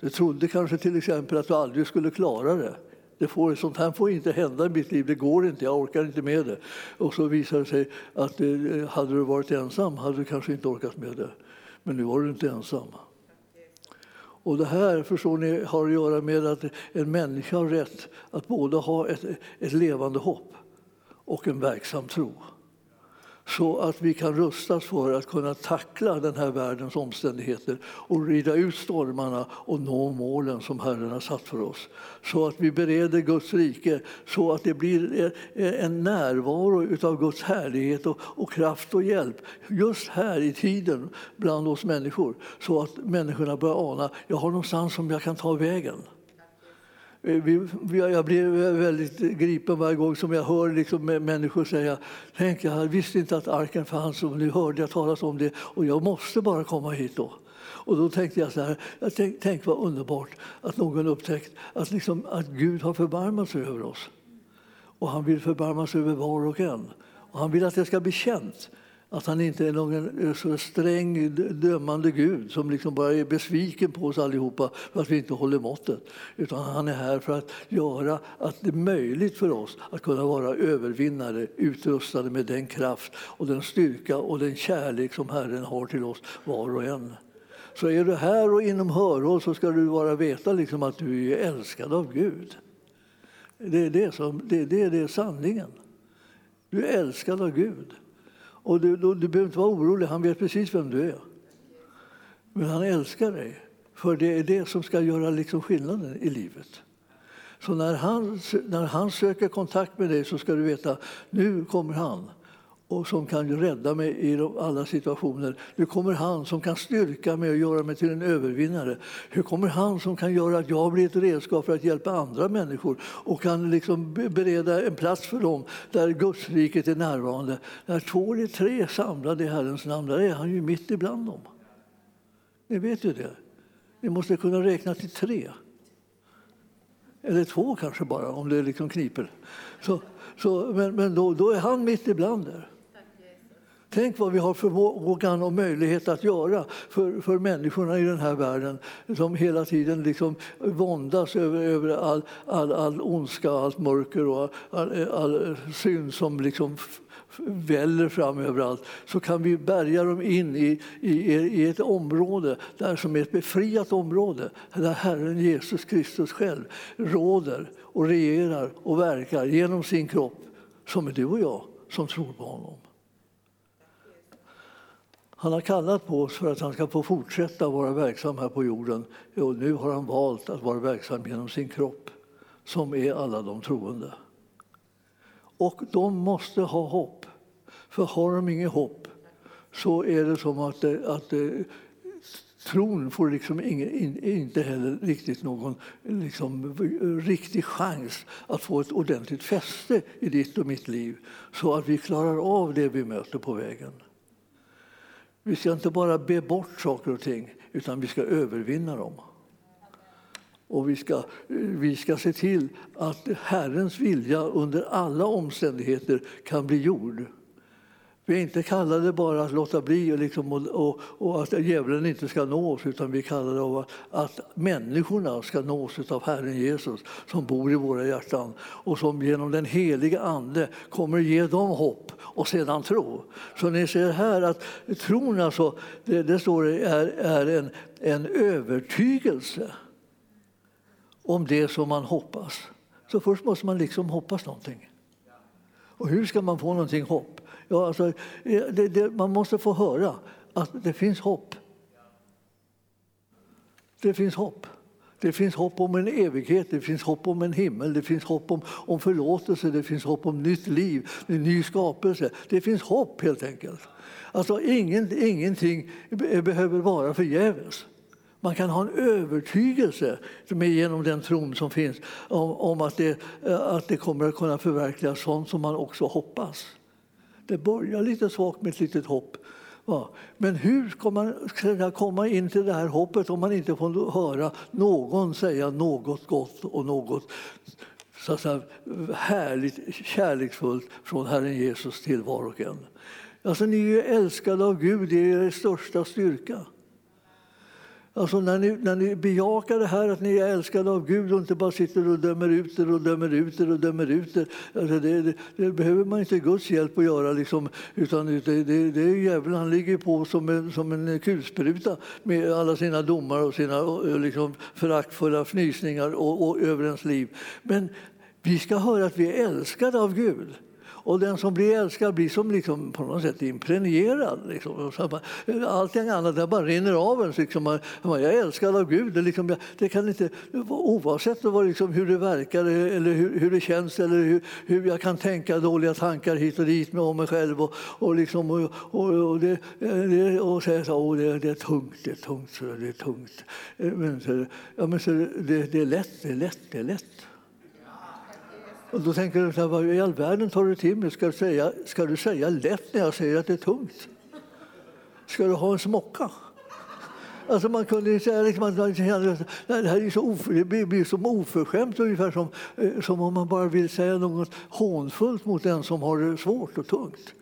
Du 0.00 0.10
trodde 0.10 0.48
kanske 0.48 0.78
till 0.78 0.96
exempel 0.96 1.38
att 1.38 1.48
du 1.48 1.54
aldrig 1.54 1.86
skulle 1.86 2.10
klara 2.10 2.54
det. 2.54 2.74
det 3.18 3.26
får, 3.26 3.54
sånt 3.54 3.76
här 3.76 3.92
får 3.92 4.10
inte 4.10 4.32
hända 4.32 4.66
i 4.66 4.68
mitt 4.68 4.92
liv, 4.92 5.06
det 5.06 5.14
går 5.14 5.46
inte, 5.46 5.64
jag 5.64 5.78
orkar 5.78 6.04
inte 6.04 6.22
med 6.22 6.46
det. 6.46 6.58
Och 6.98 7.14
så 7.14 7.26
visar 7.26 7.58
det 7.58 7.64
sig 7.64 7.90
att 8.14 8.40
eh, 8.40 8.88
hade 8.88 9.14
du 9.14 9.24
varit 9.24 9.50
ensam 9.50 9.96
hade 9.96 10.16
du 10.16 10.24
kanske 10.24 10.52
inte 10.52 10.68
orkat 10.68 10.96
med 10.96 11.16
det. 11.16 11.30
men 11.82 11.96
nu 11.96 12.02
var 12.02 12.20
du 12.20 12.30
inte 12.30 12.48
ensam. 12.48 12.88
Och 14.42 14.58
det 14.58 14.64
här 14.64 15.02
förstår 15.02 15.38
ni, 15.38 15.64
har 15.64 15.86
att 15.86 15.92
göra 15.92 16.20
med 16.20 16.46
att 16.46 16.64
en 16.92 17.10
människa 17.10 17.56
har 17.56 17.66
rätt 17.66 18.08
att 18.30 18.48
både 18.48 18.76
ha 18.76 19.08
ett, 19.08 19.24
ett 19.58 19.72
levande 19.72 20.18
hopp 20.18 20.52
och 21.24 21.48
en 21.48 21.60
verksam 21.60 22.08
tro 22.08 22.32
så 23.48 23.78
att 23.78 24.02
vi 24.02 24.14
kan 24.14 24.34
rustas 24.34 24.84
för 24.84 25.12
att 25.12 25.26
kunna 25.26 25.54
tackla 25.54 26.20
den 26.20 26.36
här 26.36 26.50
världens 26.50 26.96
omständigheter 26.96 27.78
och 27.84 28.26
rida 28.26 28.54
ut 28.54 28.74
stormarna 28.74 29.46
och 29.52 29.80
nå 29.80 30.12
målen 30.12 30.60
som 30.60 30.80
Herren 30.80 31.10
har 31.10 31.20
satt 31.20 31.42
för 31.42 31.60
oss. 31.60 31.88
Så 32.24 32.46
att 32.46 32.54
vi 32.58 32.72
bereder 32.72 33.20
Guds 33.20 33.54
rike 33.54 34.00
så 34.26 34.52
att 34.52 34.64
det 34.64 34.74
blir 34.74 35.32
en 35.54 36.04
närvaro 36.04 36.82
utav 36.82 37.18
Guds 37.20 37.42
härlighet 37.42 38.06
och, 38.06 38.18
och 38.22 38.52
kraft 38.52 38.94
och 38.94 39.02
hjälp 39.02 39.36
just 39.68 40.08
här 40.08 40.40
i 40.40 40.52
tiden 40.52 41.08
bland 41.36 41.68
oss 41.68 41.84
människor 41.84 42.34
så 42.60 42.82
att 42.82 42.96
människorna 42.96 43.56
börjar 43.56 43.92
ana 43.92 44.10
jag 44.26 44.36
har 44.36 44.50
någonstans 44.50 44.94
som 44.94 45.10
jag 45.10 45.22
kan 45.22 45.36
ta 45.36 45.52
vägen. 45.52 45.96
Eh, 47.22 47.42
vi, 47.42 47.68
jag 47.98 48.24
blir 48.24 48.72
väldigt 48.72 49.18
gripen 49.18 49.78
varje 49.78 49.96
gång 49.96 50.16
som 50.16 50.32
jag 50.32 50.42
hör 50.42 50.72
liksom 50.72 51.04
människor 51.04 51.64
säga 51.64 51.98
Tänk, 52.36 52.64
jag 52.64 52.86
visste 52.86 53.18
inte 53.18 53.36
att 53.36 53.48
arken 53.48 53.84
fanns 53.84 54.22
och 54.22 54.38
nu 54.38 54.50
hörde 54.50 54.82
jag 54.82 54.90
talas 54.90 55.22
om 55.22 55.38
det 55.38 55.52
och 55.56 55.84
jag 55.84 56.02
måste 56.02 56.40
bara 56.40 56.64
komma 56.64 56.90
hit 56.90 57.16
då. 57.16 57.32
Och 57.60 57.96
då 57.96 58.08
tänkte 58.08 58.40
jag 58.40 58.52
så 58.52 58.60
här, 58.60 58.76
jag 58.98 59.14
tänk, 59.14 59.36
tänk 59.40 59.66
vad 59.66 59.78
underbart 59.78 60.30
att 60.60 60.76
någon 60.76 61.06
upptäckt 61.06 61.52
att, 61.72 61.90
liksom, 61.90 62.26
att 62.30 62.46
Gud 62.46 62.82
har 62.82 62.94
förbarmat 62.94 63.48
sig 63.48 63.62
över 63.62 63.82
oss. 63.82 64.10
Och 64.98 65.10
han 65.10 65.24
vill 65.24 65.40
förbarma 65.40 65.86
sig 65.86 66.00
över 66.00 66.14
var 66.14 66.46
och 66.46 66.60
en. 66.60 66.90
Och 67.30 67.38
han 67.38 67.50
vill 67.50 67.64
att 67.64 67.74
det 67.74 67.84
ska 67.84 68.00
bli 68.00 68.12
känt 68.12 68.70
att 69.10 69.26
han 69.26 69.40
inte 69.40 69.66
är 69.66 69.72
någon 69.72 70.18
eh, 70.18 70.34
så 70.34 70.58
sträng 70.58 71.34
dömande 71.60 72.10
Gud 72.10 72.50
som 72.50 72.70
liksom 72.70 72.94
bara 72.94 73.14
är 73.14 73.24
besviken 73.24 73.92
på 73.92 74.06
oss 74.06 74.18
allihopa 74.18 74.70
för 74.92 75.00
att 75.00 75.10
vi 75.10 75.18
inte 75.18 75.34
håller 75.34 75.58
måttet. 75.58 76.00
Utan 76.36 76.58
han 76.58 76.88
är 76.88 76.92
här 76.92 77.18
för 77.18 77.38
att 77.38 77.50
göra 77.68 78.18
att 78.38 78.56
det 78.60 78.68
är 78.68 78.72
möjligt 78.72 79.38
för 79.38 79.50
oss 79.50 79.78
att 79.90 80.02
kunna 80.02 80.24
vara 80.24 80.54
övervinnare 80.54 81.46
utrustade 81.56 82.30
med 82.30 82.46
den 82.46 82.66
kraft 82.66 83.12
och 83.16 83.46
den 83.46 83.62
styrka 83.62 84.16
och 84.16 84.38
den 84.38 84.56
kärlek 84.56 85.14
som 85.14 85.28
Herren 85.28 85.64
har 85.64 85.86
till 85.86 86.04
oss 86.04 86.22
var 86.44 86.74
och 86.74 86.84
en. 86.84 87.14
Så 87.74 87.90
är 87.90 88.04
du 88.04 88.14
här 88.14 88.52
och 88.52 88.62
inom 88.62 88.90
hörhåll 88.90 89.42
så 89.42 89.54
ska 89.54 89.70
du 89.70 89.90
bara 89.90 90.14
veta 90.14 90.52
liksom 90.52 90.82
att 90.82 90.98
du 90.98 91.32
är 91.32 91.36
älskad 91.36 91.92
av 91.92 92.12
Gud. 92.12 92.56
Det 93.58 93.86
är 93.86 93.90
det, 93.90 94.14
som, 94.14 94.40
det, 94.44 94.64
det, 94.64 94.88
det 94.88 94.98
är 94.98 95.06
sanningen. 95.06 95.70
Du 96.70 96.86
är 96.86 96.98
älskad 96.98 97.40
av 97.42 97.50
Gud. 97.50 97.94
Och 98.68 98.80
du, 98.80 98.96
du, 98.96 99.14
du 99.14 99.28
behöver 99.28 99.48
inte 99.48 99.58
vara 99.58 99.68
orolig, 99.68 100.06
han 100.06 100.22
vet 100.22 100.38
precis 100.38 100.74
vem 100.74 100.90
du 100.90 101.02
är. 101.02 101.18
Men 102.52 102.68
han 102.68 102.82
älskar 102.82 103.32
dig, 103.32 103.60
för 103.94 104.16
det 104.16 104.38
är 104.38 104.44
det 104.44 104.68
som 104.68 104.82
ska 104.82 105.00
göra 105.00 105.30
liksom 105.30 105.62
skillnaden 105.62 106.16
i 106.16 106.30
livet. 106.30 106.82
Så 107.60 107.74
när 107.74 107.94
han, 107.94 108.40
när 108.68 108.86
han 108.86 109.10
söker 109.10 109.48
kontakt 109.48 109.98
med 109.98 110.10
dig 110.10 110.24
så 110.24 110.38
ska 110.38 110.54
du 110.54 110.62
veta 110.62 110.96
nu 111.30 111.64
kommer 111.64 111.94
han 111.94 112.30
och 112.88 113.08
som 113.08 113.26
kan 113.26 113.60
rädda 113.60 113.94
mig 113.94 114.32
i 114.32 114.40
alla 114.58 114.86
situationer. 114.86 115.56
Nu 115.76 115.86
kommer 115.86 116.12
han 116.12 116.46
som 116.46 116.60
kan 116.60 116.76
styrka 116.76 117.36
mig 117.36 117.50
och 117.50 117.56
göra 117.56 117.82
mig 117.82 117.96
till 117.96 118.10
en 118.10 118.22
övervinnare. 118.22 118.98
Hur 119.30 119.42
kommer 119.42 119.68
han 119.68 120.00
som 120.00 120.16
kan 120.16 120.34
göra 120.34 120.58
att 120.58 120.70
jag 120.70 120.92
blir 120.92 121.06
ett 121.06 121.16
redskap 121.16 121.64
för 121.66 121.74
att 121.74 121.84
hjälpa 121.84 122.10
andra 122.10 122.48
människor 122.48 122.96
och 123.02 123.42
kan 123.42 123.70
liksom 123.70 124.14
bereda 124.14 124.86
en 124.86 124.94
plats 124.94 125.26
för 125.26 125.40
dem 125.40 125.64
där 125.90 126.08
Gudsriket 126.08 126.88
är 126.88 126.96
närvarande. 126.96 127.58
När 127.86 128.00
två 128.00 128.34
eller 128.34 128.46
tre 128.46 128.88
samlade 128.88 129.44
i 129.44 129.48
Herrens 129.48 129.86
namn, 129.86 130.06
där 130.06 130.18
är 130.18 130.34
han 130.34 130.50
ju 130.50 130.62
mitt 130.62 130.90
ibland 130.90 131.26
dem. 131.26 131.40
Ni 132.68 132.78
vet 132.78 133.04
ju 133.04 133.12
det. 133.12 133.30
Ni 134.00 134.08
måste 134.08 134.36
kunna 134.36 134.62
räkna 134.62 134.94
till 134.94 135.10
tre. 135.10 135.50
Eller 137.22 137.44
två 137.44 137.76
kanske 137.76 138.04
bara, 138.04 138.32
om 138.32 138.48
det 138.48 138.62
liksom 138.62 138.88
kniper. 138.88 139.30
Så, 139.80 140.02
så, 140.36 140.72
men 140.74 140.96
men 140.96 141.14
då, 141.14 141.34
då 141.34 141.50
är 141.50 141.58
han 141.58 141.84
mitt 141.84 142.08
ibland 142.08 142.44
där. 142.44 142.70
Tänk 143.90 144.18
vad 144.18 144.32
vi 144.32 144.38
har 144.38 144.54
förmågan 144.54 145.42
och 145.42 145.52
möjlighet 145.52 146.08
att 146.08 146.24
göra 146.24 146.64
för, 146.90 147.20
för 147.20 147.38
människorna 147.38 147.98
i 147.98 148.02
den 148.02 148.18
här 148.18 148.34
världen 148.34 148.78
som 149.16 149.34
hela 149.34 149.64
tiden 149.64 150.02
liksom 150.02 150.34
våndas 150.58 151.36
över, 151.36 151.62
över 151.62 151.88
all, 151.88 152.22
all, 152.46 152.72
all 152.72 153.00
ondska, 153.00 153.50
allt 153.50 153.78
mörker 153.78 154.26
och 154.26 154.50
all, 154.70 155.08
all 155.08 155.56
synd 155.74 156.14
som 156.14 156.40
liksom 156.40 156.76
väller 157.46 158.08
fram 158.08 158.38
överallt 158.38 158.82
så 159.06 159.20
kan 159.20 159.42
vi 159.42 159.56
bärga 159.56 160.04
dem 160.04 160.22
in 160.22 160.56
i, 160.56 160.80
i, 161.00 161.32
i 161.34 161.68
ett 161.68 161.80
område 161.80 162.56
där 162.78 162.96
som 162.96 163.16
är 163.16 163.22
ett 163.22 163.32
befriat 163.32 163.92
område 163.92 164.50
där 164.74 164.92
Herren 164.92 165.38
Jesus 165.38 165.84
Kristus 165.84 166.32
själv 166.32 166.64
råder 166.96 167.70
och 167.80 168.06
regerar 168.06 168.70
och 168.82 169.00
verkar 169.00 169.46
genom 169.46 169.82
sin 169.82 170.08
kropp 170.08 170.38
som 170.88 171.06
är 171.06 171.12
du 171.12 171.24
och 171.24 171.40
jag 171.40 171.64
som 171.90 172.06
tror 172.06 172.32
på 172.32 172.44
honom. 172.44 172.74
Han 175.40 175.52
har 175.52 175.60
kallat 175.60 176.06
på 176.06 176.22
oss 176.22 176.36
för 176.36 176.52
att 176.52 176.60
han 176.60 176.72
ska 176.72 176.86
få 176.86 177.02
fortsätta 177.02 177.68
vara 177.68 177.92
verksam 177.92 178.38
här 178.38 178.48
på 178.48 178.64
jorden. 178.64 179.04
Och 179.36 179.56
nu 179.56 179.72
har 179.72 179.92
han 179.92 180.06
valt 180.06 180.50
att 180.50 180.62
vara 180.62 180.78
verksam 180.78 181.26
genom 181.26 181.48
sin 181.48 181.68
kropp, 181.68 182.10
som 182.64 182.94
är 182.94 183.12
alla 183.12 183.42
de 183.42 183.60
troende. 183.60 184.14
Och 185.58 185.82
de 185.90 186.16
måste 186.16 186.60
ha 186.60 186.88
hopp. 186.88 187.26
För 187.88 188.04
har 188.04 188.36
de 188.36 188.48
inget 188.48 188.70
hopp 188.70 189.08
så 189.72 190.04
är 190.04 190.24
det 190.24 190.36
som 190.36 190.58
att, 190.58 190.84
eh, 190.84 190.94
att 191.06 191.32
eh, 191.32 191.50
tron 192.66 193.10
får 193.10 193.30
liksom 193.30 193.60
ingen, 193.60 194.24
inte 194.24 194.62
heller 194.62 194.98
riktigt 195.02 195.42
någon 195.42 195.74
liksom, 196.02 196.64
eh, 196.64 197.26
riktig 197.26 197.64
chans 197.64 198.26
att 198.46 198.62
få 198.62 198.80
ett 198.80 198.92
ordentligt 198.92 199.42
fäste 199.42 200.02
i 200.20 200.28
ditt 200.28 200.58
och 200.58 200.66
mitt 200.66 200.88
liv 200.88 201.16
så 201.52 201.74
att 201.74 201.88
vi 201.88 201.98
klarar 201.98 202.60
av 202.60 202.74
det 202.74 202.88
vi 202.88 203.04
möter 203.04 203.38
på 203.38 203.52
vägen. 203.52 203.92
Vi 205.48 205.56
ska 205.56 205.72
inte 205.72 205.90
bara 205.90 206.18
be 206.18 206.40
bort 206.40 206.80
saker 206.80 207.10
och 207.10 207.20
ting, 207.20 207.54
utan 207.72 208.00
vi 208.00 208.06
ska 208.06 208.22
övervinna 208.22 208.96
dem. 208.96 209.12
Och 210.66 210.88
vi 210.88 210.96
ska, 210.96 211.24
vi 211.48 211.96
ska 211.96 212.16
se 212.16 212.32
till 212.32 212.68
att 212.94 213.28
Herrens 213.42 213.98
vilja 213.98 214.38
under 214.38 214.82
alla 214.82 215.26
omständigheter 215.26 216.22
kan 216.44 216.66
bli 216.66 216.82
gjord. 216.82 217.24
Vi 218.28 218.34
är 218.36 218.42
inte 218.42 218.62
kallade 218.62 219.12
bara 219.12 219.42
att 219.42 219.52
låta 219.52 219.80
bli 219.80 220.12
och, 220.12 220.18
liksom, 220.18 220.52
och, 220.52 220.66
och, 220.66 221.00
och 221.18 221.42
att 221.42 221.52
djävulen 221.52 222.06
inte 222.06 222.28
ska 222.28 222.44
nå 222.44 222.72
oss 222.72 222.86
utan 222.86 223.10
vi 223.10 223.18
är 223.18 223.22
kallade 223.22 223.60
av 223.60 223.84
att 224.10 224.40
människorna 224.54 225.42
ska 225.42 225.60
nås 225.60 226.10
av 226.12 226.22
Herren 226.22 226.56
Jesus 226.56 227.00
som 227.26 227.46
bor 227.46 227.72
i 227.72 227.74
våra 227.74 228.06
hjärtan 228.06 228.52
och 228.60 228.98
som 228.98 229.22
genom 229.22 229.50
den 229.50 229.64
heliga 229.64 230.20
Ande 230.20 230.68
kommer 230.90 231.18
ge 231.18 231.46
dem 231.46 231.68
hopp 231.68 232.12
och 232.18 232.48
sedan 232.48 232.82
tro. 232.82 233.24
Så 233.56 233.70
ni 233.70 233.86
ser 233.86 234.10
här 234.10 234.42
att 234.42 234.62
tron 234.98 235.40
alltså, 235.40 235.78
det, 236.04 236.22
det 236.22 236.38
står 236.38 236.66
är, 236.66 237.06
är 237.06 237.58
en, 237.58 237.70
en 238.00 238.26
övertygelse 238.26 239.72
om 241.22 241.46
det 241.46 241.68
som 241.68 241.88
man 241.88 242.04
hoppas. 242.04 242.60
Så 243.12 243.20
först 243.20 243.44
måste 243.44 243.66
man 243.66 243.78
liksom 243.78 244.10
hoppas 244.10 244.46
någonting. 244.46 244.90
Och 245.70 246.08
hur 246.08 246.26
ska 246.26 246.42
man 246.42 246.58
få 246.58 246.72
någonting 246.72 247.04
hopp? 247.04 247.37
Ja, 247.68 247.86
alltså, 247.86 248.06
eh, 248.44 248.62
det, 248.70 248.88
det, 248.88 249.10
man 249.10 249.32
måste 249.32 249.58
få 249.58 249.72
höra 249.72 250.14
att 250.52 250.70
det 250.84 250.92
finns 250.92 251.20
hopp. 251.20 251.54
Det 254.02 254.14
finns 254.14 254.34
hopp. 254.34 254.66
Det 255.20 255.32
finns 255.32 255.54
hopp 255.54 255.80
om 255.80 255.94
en 255.94 256.08
evighet, 256.08 256.70
det 256.70 256.80
finns 256.80 257.02
hopp 257.02 257.28
om 257.28 257.42
en 257.42 257.52
himmel, 257.52 257.92
det 257.92 258.02
finns 258.02 258.24
hopp 258.24 258.50
om, 258.50 258.60
om 258.66 259.00
förlåtelse, 259.00 259.70
det 259.70 259.82
finns 259.82 260.04
hopp 260.04 260.26
om 260.26 260.42
nytt 260.42 260.66
liv, 260.66 261.08
en 261.26 261.42
ny 261.42 261.62
skapelse. 261.62 262.30
Det 262.48 262.60
finns 262.60 262.82
hopp 262.82 263.22
helt 263.22 263.42
enkelt. 263.42 263.80
Alltså, 264.32 264.60
ingen, 264.60 265.22
ingenting 265.22 265.90
behöver 266.42 266.78
vara 266.78 267.14
förgäves. 267.14 267.86
Man 268.40 268.54
kan 268.54 268.70
ha 268.70 268.82
en 268.82 268.90
övertygelse 268.98 270.18
genom 270.48 271.02
den 271.02 271.20
tron 271.20 271.54
som 271.54 271.70
finns 271.70 271.96
om, 272.28 272.50
om 272.50 272.80
att, 272.80 272.96
det, 272.96 273.18
eh, 273.46 273.60
att 273.60 273.88
det 273.88 273.96
kommer 273.96 274.28
att 274.28 274.34
kunna 274.34 274.58
förverkligas 274.58 275.20
sånt 275.20 275.48
som 275.48 275.60
man 275.60 275.76
också 275.76 276.04
hoppas. 276.04 276.66
Det 277.48 277.58
börjar 277.58 278.02
lite 278.02 278.30
svagt 278.30 278.62
med 278.62 278.70
ett 278.70 278.80
litet 278.80 279.06
hopp. 279.06 279.36
Men 280.36 280.54
hur 280.54 280.88
ska 280.88 281.10
man 281.10 281.34
kunna 281.54 281.90
komma 281.90 282.28
in 282.28 282.48
till 282.48 282.64
det 282.64 282.72
här 282.72 282.86
hoppet 282.86 283.30
om 283.30 283.40
man 283.40 283.52
inte 283.52 283.76
får 283.76 284.10
höra 284.10 284.52
någon 284.70 285.34
säga 285.34 285.70
något 285.70 286.26
gott 286.26 286.64
och 286.64 286.86
något 286.86 287.30
så 288.18 288.32
att 288.32 288.40
säga, 288.40 288.60
härligt, 289.14 289.94
kärleksfullt 289.94 290.88
från 291.04 291.26
Herren 291.26 291.56
Jesus 291.56 292.02
till 292.02 292.22
var 292.22 292.46
och 292.46 292.60
en? 292.60 292.78
Alltså, 293.42 293.66
ni 293.66 293.92
är 293.92 294.02
älskade 294.02 294.64
av 294.64 294.80
Gud, 294.80 295.08
det 295.08 295.30
är 295.30 295.42
er 295.42 295.50
största 295.50 296.04
styrka. 296.04 296.66
Alltså 298.18 298.40
när 298.40 298.58
ni, 298.58 298.76
när 298.80 298.96
ni 298.96 299.16
bejakar 299.16 299.78
det 299.78 299.86
här 299.86 300.08
att 300.08 300.20
ni 300.20 300.36
är 300.36 300.48
älskade 300.48 300.90
av 300.90 301.06
Gud 301.06 301.32
och 301.32 301.38
inte 301.38 301.54
bara 301.54 301.70
sitter 301.70 302.08
och 302.08 302.18
dömer 302.18 302.48
ut 302.48 302.78
er 302.78 302.92
och 302.92 303.00
dömer 303.00 303.34
ut 303.34 303.60
er 303.60 303.70
och 303.70 303.80
dömer 303.80 304.06
ut 304.06 304.36
er. 304.36 304.46
Alltså 304.72 304.98
det, 304.98 305.22
det, 305.22 305.34
det, 305.56 305.72
behöver 305.72 306.04
man 306.04 306.20
inte 306.20 306.38
Guds 306.38 306.70
hjälp 306.70 306.98
att 306.98 307.04
göra. 307.04 307.32
Liksom, 307.32 307.68
utan 307.94 308.26
det, 308.26 308.40
det, 308.40 308.90
det 308.90 309.00
är 309.00 309.16
djävulen, 309.16 309.58
han 309.58 309.70
ligger 309.70 309.96
på 309.96 310.24
som 310.24 310.48
en, 310.48 310.72
som 310.72 310.92
en 310.92 311.20
kulspruta 311.20 311.96
med 312.22 312.52
alla 312.52 312.76
sina 312.76 313.02
domar 313.02 313.42
och 313.42 313.54
sina 313.54 314.00
liksom, 314.00 314.54
föraktfulla 314.74 315.44
fnysningar 315.44 316.14
och, 316.14 316.48
och 316.48 316.60
över 316.60 316.84
ens 316.84 317.04
liv. 317.04 317.28
Men 317.62 317.88
vi 318.42 318.58
ska 318.58 318.76
höra 318.76 319.06
att 319.06 319.18
vi 319.18 319.32
är 319.32 319.46
älskade 319.46 320.00
av 320.00 320.14
Gud. 320.14 320.48
Och 321.04 321.20
den 321.20 321.38
som 321.38 321.54
blir 321.54 321.78
älskad 321.78 322.14
blir 322.14 322.28
som 322.28 322.50
liksom 322.50 322.92
på 322.92 323.02
något 323.02 323.22
sätt 323.22 323.42
impregnerad. 323.42 324.40
Liksom. 324.48 324.92
Allting 325.66 326.08
annat 326.08 326.36
det 326.36 326.46
bara 326.46 326.64
rinner 326.64 326.92
av 326.92 327.24
en. 327.24 327.30
Liksom. 327.30 327.62
man, 327.62 327.80
Jag 328.02 328.22
är 328.22 328.42
älskad 328.42 328.76
av 328.76 328.90
Gud. 328.90 329.12
Det, 329.12 329.22
liksom, 329.22 329.56
det 329.78 329.88
kan 329.88 330.08
inte, 330.08 330.28
oavsett 330.68 331.44
vad, 331.44 331.66
liksom, 331.66 331.92
hur 331.92 332.06
det 332.06 332.18
verkar 332.18 332.64
eller 332.64 333.12
hur, 333.12 333.40
hur 333.40 333.50
det 333.50 333.60
känns 333.60 334.00
eller 334.00 334.16
hur, 334.16 334.40
hur, 334.66 334.86
jag 334.86 335.00
kan 335.00 335.16
tänka 335.16 335.58
dåliga 335.58 335.94
tankar 335.94 336.36
hit 336.36 336.58
och 336.58 336.66
dit 336.66 336.92
med 336.92 337.02
om 337.02 337.16
mig 337.16 337.26
själv 337.26 337.62
och, 337.62 337.74
och, 337.76 338.14
liksom, 338.14 338.50
och, 338.50 338.72
och, 338.74 339.30
och, 339.30 339.40
det, 339.40 339.58
det, 339.78 340.40
och 340.40 340.62
säga 340.62 340.84
så, 340.84 340.94
oh, 340.94 341.16
det, 341.16 341.38
det 341.38 341.50
är 341.50 341.54
tungt, 341.54 341.96
det 342.04 342.10
är 342.10 342.14
tungt, 342.14 342.50
så 342.50 342.64
det 342.64 342.88
är 342.88 342.92
tungt. 342.92 343.44
Eh, 343.76 343.92
men, 343.92 344.20
så, 344.20 344.46
ja, 344.76 344.86
men 344.86 345.00
så, 345.00 345.10
det, 345.38 345.72
det 345.72 345.80
är 345.80 345.86
lätt, 345.86 346.22
det 346.22 346.28
är 346.28 346.36
lätt, 346.36 346.58
det 346.70 346.78
är 346.78 346.84
lätt. 346.84 347.27
Och 348.90 349.00
då 349.00 349.12
tänker 349.12 349.40
du, 349.40 349.66
vad 349.66 349.86
i 349.86 350.00
all 350.00 350.12
världen 350.12 350.50
tar 350.50 350.64
du 350.64 350.76
till 350.76 350.96
mig? 350.96 351.10
Ska 351.10 351.26
du, 351.26 351.32
säga, 351.32 351.72
ska 351.86 352.06
du 352.06 352.16
säga 352.16 352.48
lätt 352.48 352.94
när 352.94 353.00
jag 353.00 353.14
säger 353.14 353.36
att 353.36 353.46
det 353.46 353.52
är 353.52 353.56
tungt? 353.56 354.08
Ska 355.26 355.44
du 355.44 355.52
ha 355.52 355.72
en 355.72 355.78
smocka? 355.78 356.30
Alltså 357.48 357.68
man 357.68 357.84
kunde 357.84 358.20
säga 358.20 358.42
liksom 358.42 358.62
att 358.62 358.76
det 358.76 358.82
här 359.66 360.06
är 360.06 360.10
så 360.10 360.36
det 360.48 360.64
blir 360.64 360.86
blir 360.86 361.04
som 361.04 361.26
oförskämt, 361.26 362.00
ungefär 362.00 362.30
som, 362.30 362.48
eh, 362.76 363.00
som 363.00 363.20
om 363.20 363.34
man 363.34 363.48
bara 363.48 363.68
vill 363.68 363.88
säga 363.88 364.18
något 364.18 364.54
hånfullt 364.68 365.44
mot 365.44 365.62
den 365.62 365.82
som 365.82 366.02
har 366.02 366.18
det 366.18 366.38
svårt 366.38 366.78
och 366.78 366.86
tungt. 366.86 367.34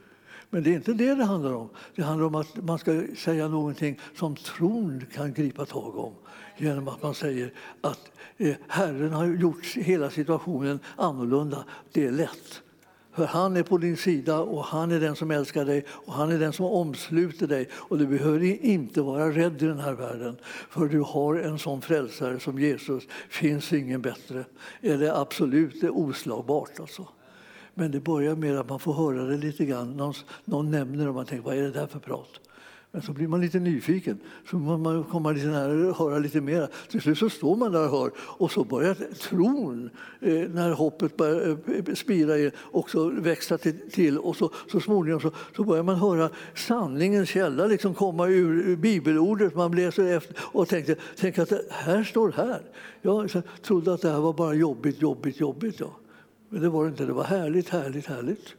Men 0.50 0.62
det 0.62 0.70
är 0.70 0.74
inte 0.74 0.92
det 0.92 1.14
det 1.14 1.24
handlar 1.24 1.54
om. 1.54 1.68
Det 1.94 2.02
handlar 2.02 2.26
om 2.26 2.34
att 2.34 2.56
man 2.56 2.78
ska 2.78 3.02
säga 3.16 3.48
någonting 3.48 4.00
som 4.14 4.36
tron 4.36 5.04
kan 5.14 5.32
gripa 5.32 5.66
tag 5.66 5.96
om 5.96 6.12
genom 6.56 6.88
att 6.88 7.02
man 7.02 7.14
säger 7.14 7.52
att 7.80 8.10
eh, 8.36 8.54
Herren 8.68 9.12
har 9.12 9.26
gjort 9.26 9.66
hela 9.66 10.10
situationen 10.10 10.80
annorlunda. 10.96 11.64
Det 11.92 12.06
är 12.06 12.10
lätt. 12.10 12.62
För 13.16 13.26
han 13.26 13.56
är 13.56 13.62
på 13.62 13.78
din 13.78 13.96
sida 13.96 14.40
och 14.40 14.64
han 14.64 14.92
är 14.92 15.00
den 15.00 15.16
som 15.16 15.30
älskar 15.30 15.64
dig 15.64 15.84
och 15.88 16.12
han 16.12 16.32
är 16.32 16.38
den 16.38 16.52
som 16.52 16.66
omsluter 16.66 17.46
dig. 17.46 17.68
Och 17.72 17.98
du 17.98 18.06
behöver 18.06 18.64
inte 18.64 19.02
vara 19.02 19.30
rädd 19.30 19.62
i 19.62 19.66
den 19.66 19.78
här 19.78 19.92
världen. 19.92 20.36
För 20.70 20.86
du 20.86 21.00
har 21.00 21.34
en 21.34 21.58
sån 21.58 21.82
frälsare 21.82 22.40
som 22.40 22.58
Jesus. 22.58 23.04
finns 23.28 23.72
ingen 23.72 24.02
bättre. 24.02 24.44
Är 24.80 24.98
det 24.98 25.16
absolut 25.16 25.80
det 25.80 25.86
är 25.86 25.96
oslagbart 25.96 26.80
alltså. 26.80 27.08
Men 27.74 27.90
det 27.90 28.00
börjar 28.00 28.36
med 28.36 28.58
att 28.58 28.68
man 28.68 28.80
får 28.80 28.92
höra 28.92 29.24
det 29.24 29.36
lite 29.36 29.64
grann. 29.64 29.96
Någon, 29.96 30.14
någon 30.44 30.70
nämner 30.70 31.04
det 31.04 31.08
och 31.08 31.14
man 31.14 31.26
tänker, 31.26 31.44
vad 31.44 31.56
är 31.56 31.62
det 31.62 31.70
där 31.70 31.86
för 31.86 31.98
prat? 31.98 32.40
Men 32.96 33.02
så 33.02 33.12
blir 33.12 33.28
man 33.28 33.40
lite 33.40 33.58
nyfiken, 33.58 34.18
så 34.50 34.56
man 34.56 35.04
kommer 35.04 35.32
liksom 35.32 35.50
lite 35.50 35.60
nära 35.60 35.88
och 35.88 35.96
höra 35.96 36.18
lite 36.18 36.40
mer. 36.40 36.68
Till 36.90 37.00
slut 37.00 37.18
så 37.18 37.30
står 37.30 37.56
man 37.56 37.72
där 37.72 37.84
och 37.84 37.90
hör 37.90 38.10
och 38.18 38.52
så 38.52 38.64
börjar 38.64 38.94
tron, 38.94 39.90
eh, 40.20 40.32
när 40.32 40.70
hoppet 40.70 41.16
börjar 41.16 41.58
eh, 41.88 41.94
spira, 41.94 42.50
också 42.72 43.08
växa 43.08 43.58
till. 43.90 44.18
Och 44.18 44.36
så, 44.36 44.50
så 44.72 44.80
småningom 44.80 45.20
så, 45.20 45.30
så 45.56 45.64
börjar 45.64 45.82
man 45.82 45.96
höra 45.96 46.30
sanningens 46.54 47.28
källa 47.28 47.66
liksom 47.66 47.94
komma 47.94 48.26
ur 48.26 48.76
bibelordet. 48.76 49.54
Man 49.54 49.76
läser 49.76 50.16
efter 50.16 50.36
och 50.40 50.68
tänkte, 50.68 50.96
tänk 51.16 51.38
att 51.38 51.48
det 51.48 51.62
här 51.70 52.04
står 52.04 52.32
här. 52.32 52.62
Jag 53.02 53.30
trodde 53.62 53.94
att 53.94 54.02
det 54.02 54.10
här 54.10 54.20
var 54.20 54.32
bara 54.32 54.54
jobbigt, 54.54 55.02
jobbigt, 55.02 55.40
jobbigt. 55.40 55.80
Ja. 55.80 55.90
Men 56.48 56.62
det 56.62 56.68
var 56.68 56.84
det 56.84 56.90
inte. 56.90 57.06
Det 57.06 57.12
var 57.12 57.24
härligt, 57.24 57.68
härligt, 57.68 58.06
härligt. 58.06 58.54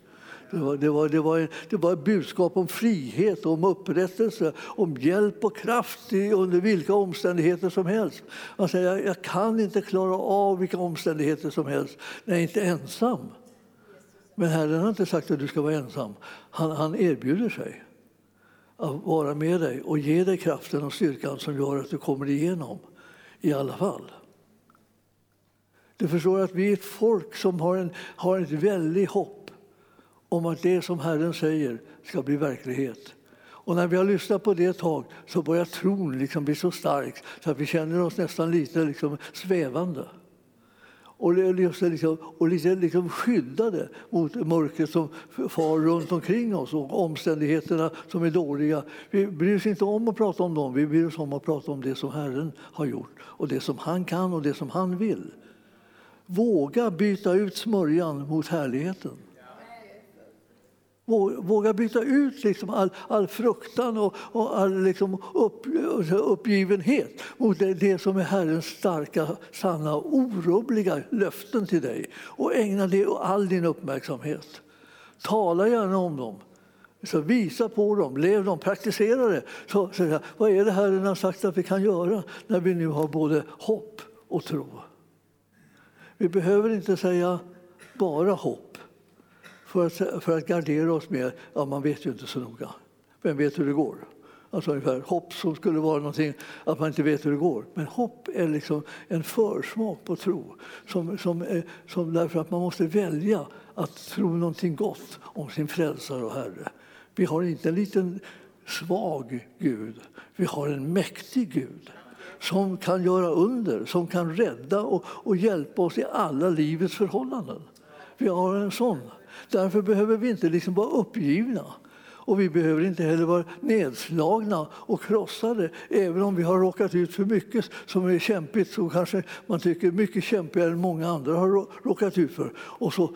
Det 0.51 0.57
var, 0.57 0.77
det, 0.77 0.89
var, 0.89 1.09
det, 1.09 1.19
var, 1.19 1.47
det 1.69 1.77
var 1.77 1.93
ett 1.93 2.03
budskap 2.03 2.57
om 2.57 2.67
frihet, 2.67 3.45
om 3.45 3.63
upprättelse, 3.63 4.53
om 4.59 4.97
hjälp 4.97 5.45
och 5.45 5.57
kraft 5.57 6.13
under 6.13 6.61
vilka 6.61 6.93
omständigheter 6.93 7.69
som 7.69 7.85
helst. 7.85 8.23
Man 8.57 8.69
säger, 8.69 8.87
jag, 8.87 9.05
jag 9.05 9.21
kan 9.21 9.59
inte 9.59 9.81
klara 9.81 10.15
av 10.15 10.59
vilka 10.59 10.77
omständigheter 10.77 11.49
som 11.49 11.67
helst 11.67 11.97
när 12.25 12.33
jag 12.33 12.43
inte 12.43 12.61
är 12.61 12.65
ensam. 12.65 13.19
Men 14.35 14.49
Herren 14.49 14.81
har 14.81 14.89
inte 14.89 15.05
sagt 15.05 15.31
att 15.31 15.39
du 15.39 15.47
ska 15.47 15.61
vara 15.61 15.75
ensam. 15.75 16.13
Han, 16.51 16.71
han 16.71 16.95
erbjuder 16.95 17.49
sig 17.49 17.83
att 18.77 19.03
vara 19.03 19.35
med 19.35 19.61
dig 19.61 19.81
och 19.81 19.99
ge 19.99 20.23
dig 20.23 20.37
kraften 20.37 20.83
och 20.83 20.93
styrkan 20.93 21.39
som 21.39 21.57
gör 21.57 21.77
att 21.77 21.89
du 21.89 21.97
kommer 21.97 22.29
igenom 22.29 22.79
i 23.41 23.53
alla 23.53 23.77
fall. 23.77 24.11
Du 25.97 26.07
förstår 26.07 26.39
att 26.39 26.53
vi 26.55 26.69
är 26.69 26.73
ett 26.73 26.83
folk 26.83 27.35
som 27.35 27.59
har, 27.59 27.77
en, 27.77 27.89
har 27.97 28.39
ett 28.39 28.51
väldigt 28.51 29.09
hopp 29.09 29.36
om 30.29 30.45
att 30.45 30.61
det 30.61 30.81
som 30.81 30.99
Herren 30.99 31.33
säger 31.33 31.81
ska 32.03 32.21
bli 32.21 32.37
verklighet. 32.37 33.13
Och 33.67 33.75
när 33.75 33.87
vi 33.87 33.97
har 33.97 34.03
lyssnat 34.03 34.43
på 34.43 34.53
det 34.53 34.65
ett 34.65 34.77
tag 34.77 35.05
så 35.27 35.41
börjar 35.41 35.65
tron 35.65 36.19
liksom 36.19 36.45
bli 36.45 36.55
så 36.55 36.71
stark 36.71 37.23
så 37.43 37.51
att 37.51 37.59
vi 37.59 37.65
känner 37.65 38.01
oss 38.01 38.17
nästan 38.17 38.51
lite 38.51 38.83
liksom 38.83 39.17
svävande. 39.33 40.05
Och, 41.19 41.33
liksom, 41.33 42.17
och 42.37 42.47
lite 42.47 42.75
liksom 42.75 43.09
skyddade 43.09 43.89
mot 44.09 44.35
mörkret 44.35 44.89
som 44.89 45.09
far 45.49 45.79
runt 45.79 46.11
omkring 46.11 46.55
oss 46.55 46.73
och 46.73 47.03
omständigheterna 47.03 47.91
som 48.07 48.23
är 48.23 48.29
dåliga. 48.29 48.83
Vi 49.11 49.27
bryr 49.27 49.55
oss 49.55 49.65
inte 49.65 49.85
om 49.85 50.07
att 50.07 50.15
prata 50.15 50.43
om 50.43 50.53
dem, 50.53 50.73
vi 50.73 50.87
bryr 50.87 51.05
oss 51.05 51.17
om 51.17 51.33
att 51.33 51.43
prata 51.43 51.71
om 51.71 51.81
det 51.81 51.95
som 51.95 52.11
Herren 52.11 52.51
har 52.59 52.85
gjort 52.85 53.15
och 53.19 53.47
det 53.47 53.59
som 53.59 53.77
han 53.77 54.05
kan 54.05 54.33
och 54.33 54.41
det 54.41 54.53
som 54.53 54.69
han 54.69 54.97
vill. 54.97 55.31
Våga 56.25 56.91
byta 56.91 57.33
ut 57.33 57.57
smörjan 57.57 58.27
mot 58.27 58.47
härligheten. 58.47 59.11
Våga 61.37 61.73
byta 61.73 62.01
ut 62.01 62.43
liksom 62.43 62.69
all, 62.69 62.89
all 63.07 63.27
fruktan 63.27 63.97
och, 63.97 64.15
och 64.17 64.59
all 64.59 64.83
liksom 64.83 65.21
upp, 65.33 65.65
uppgivenhet 66.11 67.21
mot 67.37 67.59
det, 67.59 67.73
det, 67.73 67.97
som 67.97 68.17
är 68.17 68.23
Herrens 68.23 68.65
starka, 68.65 69.27
sanna, 69.51 69.95
orubbliga 69.95 71.01
löften 71.09 71.67
till 71.67 71.81
dig. 71.81 72.05
Och 72.15 72.55
ägna 72.55 72.87
det 72.87 73.05
all 73.05 73.47
din 73.47 73.65
uppmärksamhet. 73.65 74.61
Tala 75.23 75.67
gärna 75.67 75.97
om 75.97 76.17
dem. 76.17 76.35
Så 77.03 77.21
visa 77.21 77.69
på 77.69 77.95
dem, 77.95 78.17
lev 78.17 78.45
dem, 78.45 78.59
praktisera 78.59 79.27
det. 79.27 79.43
Så, 79.67 79.89
så, 79.93 80.19
vad 80.37 80.51
är 80.51 80.65
det 80.65 80.71
Herren 80.71 81.05
har 81.05 81.15
sagt 81.15 81.45
att 81.45 81.57
vi 81.57 81.63
kan 81.63 81.83
göra 81.83 82.23
när 82.47 82.59
vi 82.59 82.73
nu 82.73 82.87
har 82.87 83.07
både 83.07 83.43
hopp 83.49 84.01
och 84.27 84.43
tro? 84.43 84.67
Vi 86.17 86.29
behöver 86.29 86.69
inte 86.69 86.97
säga 86.97 87.39
bara 87.93 88.31
hopp 88.31 88.66
för 89.67 89.85
att, 89.85 90.23
för 90.23 90.37
att 90.37 90.47
gardera 90.47 90.93
oss 90.93 91.09
med 91.09 91.31
ja, 91.53 91.65
man 91.65 91.81
vet 91.81 92.05
ju 92.05 92.09
inte 92.09 92.27
så 92.27 92.39
noga. 92.39 92.69
Vem 93.21 93.37
vet 93.37 93.59
hur 93.59 93.65
det 93.65 93.73
går? 93.73 93.95
Alltså 94.49 94.71
ungefär 94.71 94.99
hopp 94.99 95.33
som 95.33 95.55
skulle 95.55 95.79
vara 95.79 95.97
någonting 95.97 96.33
att 96.63 96.79
man 96.79 96.87
inte 96.87 97.03
vet 97.03 97.25
hur 97.25 97.31
det 97.31 97.37
går. 97.37 97.65
Men 97.73 97.85
hopp 97.85 98.27
är 98.33 98.47
liksom 98.47 98.83
en 99.07 99.23
försmak 99.23 100.03
på 100.03 100.15
tro. 100.15 100.55
Som, 100.87 101.17
som, 101.17 101.61
som 101.87 102.13
därför 102.13 102.39
att 102.39 102.51
man 102.51 102.61
måste 102.61 102.87
välja 102.87 103.47
att 103.75 103.95
tro 103.95 104.29
någonting 104.37 104.75
gott 104.75 105.19
om 105.21 105.49
sin 105.49 105.67
frälsare 105.67 106.23
och 106.23 106.33
Herre. 106.33 106.69
Vi 107.15 107.25
har 107.25 107.43
inte 107.43 107.69
en 107.69 107.75
liten 107.75 108.19
svag 108.65 109.47
Gud, 109.57 109.95
vi 110.35 110.45
har 110.45 110.67
en 110.67 110.93
mäktig 110.93 111.51
Gud 111.53 111.91
som 112.39 112.77
kan 112.77 113.03
göra 113.03 113.27
under, 113.27 113.85
som 113.85 114.07
kan 114.07 114.35
rädda 114.35 114.81
och, 114.81 115.03
och 115.07 115.35
hjälpa 115.35 115.81
oss 115.81 115.97
i 115.97 116.03
alla 116.11 116.49
livets 116.49 116.95
förhållanden. 116.95 117.61
Vi 118.17 118.27
har 118.27 118.55
en 118.55 118.71
sån. 118.71 118.99
Därför 119.49 119.81
behöver 119.81 120.17
vi 120.17 120.29
inte 120.29 120.49
liksom 120.49 120.73
vara 120.73 120.89
uppgivna. 120.89 121.65
Och 122.27 122.39
vi 122.39 122.49
behöver 122.49 122.85
inte 122.85 123.03
heller 123.03 123.25
vara 123.25 123.43
nedslagna 123.61 124.67
och 124.71 125.01
krossade. 125.01 125.69
Även 125.89 126.21
om 126.21 126.35
vi 126.35 126.43
har 126.43 126.59
råkat 126.59 126.95
ut 126.95 127.13
för 127.13 127.25
mycket 127.25 127.69
som 127.85 128.05
är 128.05 128.19
kämpigt, 128.19 128.71
så 128.71 128.89
kanske 128.89 129.23
man 129.45 129.59
tycker 129.59 129.91
mycket 129.91 130.23
kämpigare 130.23 130.71
än 130.71 130.79
många 130.79 131.07
andra 131.07 131.33
har 131.33 131.67
råkat 131.83 132.17
ut 132.17 132.31
för. 132.31 132.53
Och 132.57 132.93
så, 132.93 133.15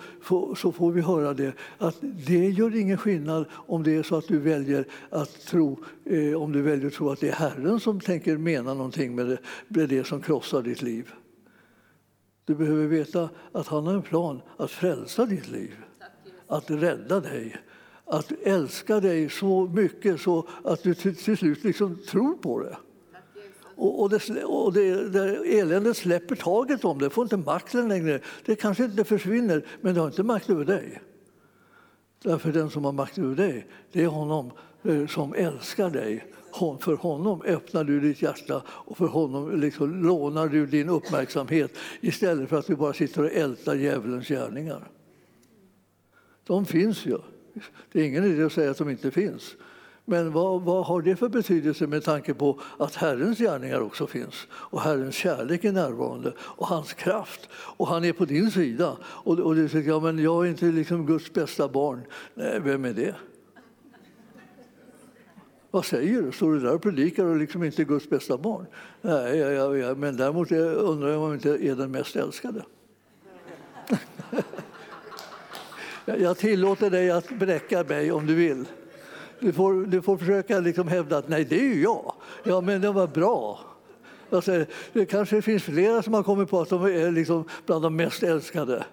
så 0.57 0.71
får 0.71 0.91
vi 0.91 1.01
höra 1.01 1.34
det, 1.34 1.53
att 1.77 1.97
det 2.01 2.49
gör 2.49 2.75
ingen 2.75 2.97
skillnad 2.97 3.45
om 3.51 3.84
det 3.84 3.95
är 3.95 4.03
så 4.03 4.15
att 4.15 4.27
du 4.27 4.39
väljer 4.39 4.86
att 5.10 5.41
tro, 5.41 5.79
eh, 6.05 6.41
om 6.41 6.51
du 6.51 6.62
väljer 6.62 6.88
att 6.88 6.93
tro 6.93 7.10
att 7.10 7.19
det 7.19 7.29
är 7.29 7.36
Herren 7.36 7.79
som 7.79 7.99
tänker 7.99 8.38
mena 8.38 8.73
någonting 8.73 9.15
med 9.15 9.27
det, 9.27 9.38
med 9.67 9.89
det 9.89 10.03
som 10.03 10.21
krossar 10.21 10.62
ditt 10.62 10.81
liv. 10.81 11.12
Du 12.45 12.55
behöver 12.55 12.88
veta 12.88 13.29
att 13.51 13.67
han 13.67 13.88
har 13.88 13.93
en 13.93 14.01
plan 14.01 14.41
att 14.57 14.71
frälsa 14.71 15.25
ditt 15.25 15.49
liv, 15.49 15.75
att 16.51 16.71
rädda 16.71 17.19
dig 17.19 17.55
att 18.05 18.31
älska 18.43 18.99
dig 18.99 19.29
så 19.29 19.67
mycket 19.73 20.21
så 20.21 20.47
att 20.63 20.83
du 20.83 20.93
till, 20.93 21.15
till 21.15 21.37
slut 21.37 21.63
liksom 21.63 21.97
tror 22.09 22.33
på 22.33 22.59
det. 22.59 22.77
Och, 23.75 24.01
och, 24.01 24.09
det, 24.09 24.43
och 24.43 24.73
det, 24.73 25.09
det 25.09 25.59
eländet 25.59 25.97
släpper 25.97 26.35
taget 26.35 26.85
om 26.85 26.97
det, 26.97 27.09
får 27.09 27.23
inte 27.23 27.37
makten 27.37 27.87
längre. 27.87 28.19
Det 28.45 28.55
kanske 28.55 28.85
inte 28.85 29.03
försvinner, 29.03 29.65
men 29.81 29.93
det 29.93 29.99
har 29.99 30.07
inte 30.07 30.23
makt 30.23 30.49
över 30.49 30.65
dig. 30.65 31.01
Därför 32.23 32.51
den 32.51 32.69
som 32.69 32.85
har 32.85 32.91
makt 32.91 33.17
över 33.17 33.35
dig, 33.35 33.67
det 33.91 34.03
är 34.03 34.07
honom 34.07 34.51
eh, 34.83 35.07
som 35.07 35.33
älskar 35.33 35.89
dig. 35.89 36.25
För 36.79 36.95
honom 36.95 37.41
öppnar 37.41 37.83
du 37.83 37.99
ditt 37.99 38.21
hjärta 38.21 38.61
och 38.67 38.97
för 38.97 39.07
honom 39.07 39.61
liksom 39.61 40.03
lånar 40.03 40.47
du 40.47 40.65
din 40.65 40.89
uppmärksamhet 40.89 41.71
istället 42.01 42.49
för 42.49 42.59
att 42.59 42.67
du 42.67 42.75
bara 42.75 42.93
sitter 42.93 43.23
och 43.23 43.31
ältar 43.31 43.75
djävulens 43.75 44.27
gärningar. 44.27 44.87
De 46.47 46.65
finns 46.65 47.06
ju. 47.06 47.17
Det 47.91 48.01
är 48.01 48.06
ingen 48.06 48.23
idé 48.23 48.43
att 48.43 48.54
säga 48.54 48.71
att 48.71 48.77
de 48.77 48.89
inte 48.89 49.12
finns. 49.12 49.56
Men 50.06 50.32
vad, 50.32 50.62
vad, 50.62 50.86
har 50.86 51.01
det 51.01 51.15
för 51.15 51.30
betydelse 51.30 51.88
med 51.88 52.04
tanke 52.04 52.34
på 52.34 52.60
att 52.77 52.95
Herrens 52.95 53.38
gärningar 53.38 53.80
också 53.80 54.08
finns 54.08 54.47
och 54.51 54.82
Herrens 54.82 55.15
kärlek 55.15 55.63
är 55.63 55.71
närvarande 55.71 56.34
och 56.39 56.67
hans 56.67 56.93
kraft 56.93 57.49
och 57.54 57.88
han 57.88 58.06
är 58.06 58.13
på 58.13 58.25
din 58.25 58.51
sida 58.51 58.97
och, 59.04 59.39
och 59.39 59.56
du 59.56 59.69
säger 59.69 59.89
ja, 59.89 59.99
men 59.99 60.19
jag 60.19 60.45
är 60.45 60.49
inte 60.49 60.65
liksom 60.65 61.06
Guds 61.06 61.34
bästa 61.34 61.67
barn. 61.67 62.01
Nej, 62.34 62.60
vem 62.60 62.86
är 62.86 62.93
det? 62.93 63.15
Vad 65.71 65.86
säger 65.86 66.21
du? 66.21 66.32
Står 66.32 66.54
du 66.54 66.60
där 66.60 66.73
och 66.73 66.82
predikar 66.82 67.25
och 67.25 67.38
liksom 67.38 67.63
inte 67.63 67.82
är 67.82 67.86
Guds 67.86 68.10
bästa 68.10 68.38
barn? 68.38 68.65
Nej, 69.01 69.38
ja, 69.38 69.49
ja, 69.49 69.77
ja, 69.77 69.95
men 69.95 70.17
däremot 70.17 70.51
undrar 70.51 71.10
jag 71.10 71.21
om 71.21 71.23
jag 71.23 71.36
inte 71.36 71.65
är 71.67 71.75
den 71.75 71.91
mest 71.91 72.15
älskade. 72.15 72.63
Jag 76.19 76.38
tillåter 76.38 76.89
dig 76.89 77.12
att 77.12 77.30
bräcka 77.30 77.84
mig 77.84 78.12
om 78.12 78.28
du 78.28 78.36
vill. 78.36 78.65
Du 79.39 79.54
får, 79.54 79.86
du 79.86 80.02
får 80.02 80.17
försöka 80.17 80.60
liksom 80.60 80.88
hävda 80.88 81.17
att 81.17 81.30
nej, 81.30 81.45
det 81.45 81.60
är 81.60 81.63
ju 81.63 81.82
jag. 81.82 82.13
Ja, 82.43 82.62
men 82.62 82.82
det 82.82 82.91
var 82.91 83.08
bra. 83.08 83.60
Alltså, 84.30 84.65
det 84.93 85.06
kanske 85.06 85.41
finns 85.41 85.63
flera 85.63 86.02
som 86.02 86.13
har 86.13 86.24
kommit 86.24 86.50
på 86.50 86.62
att 86.62 86.69
de 86.69 86.86
är 86.86 87.12
liksom 87.12 87.43
bland 87.65 87.84
de 87.84 87.95
mest 87.95 88.24
älskade. 88.24 88.86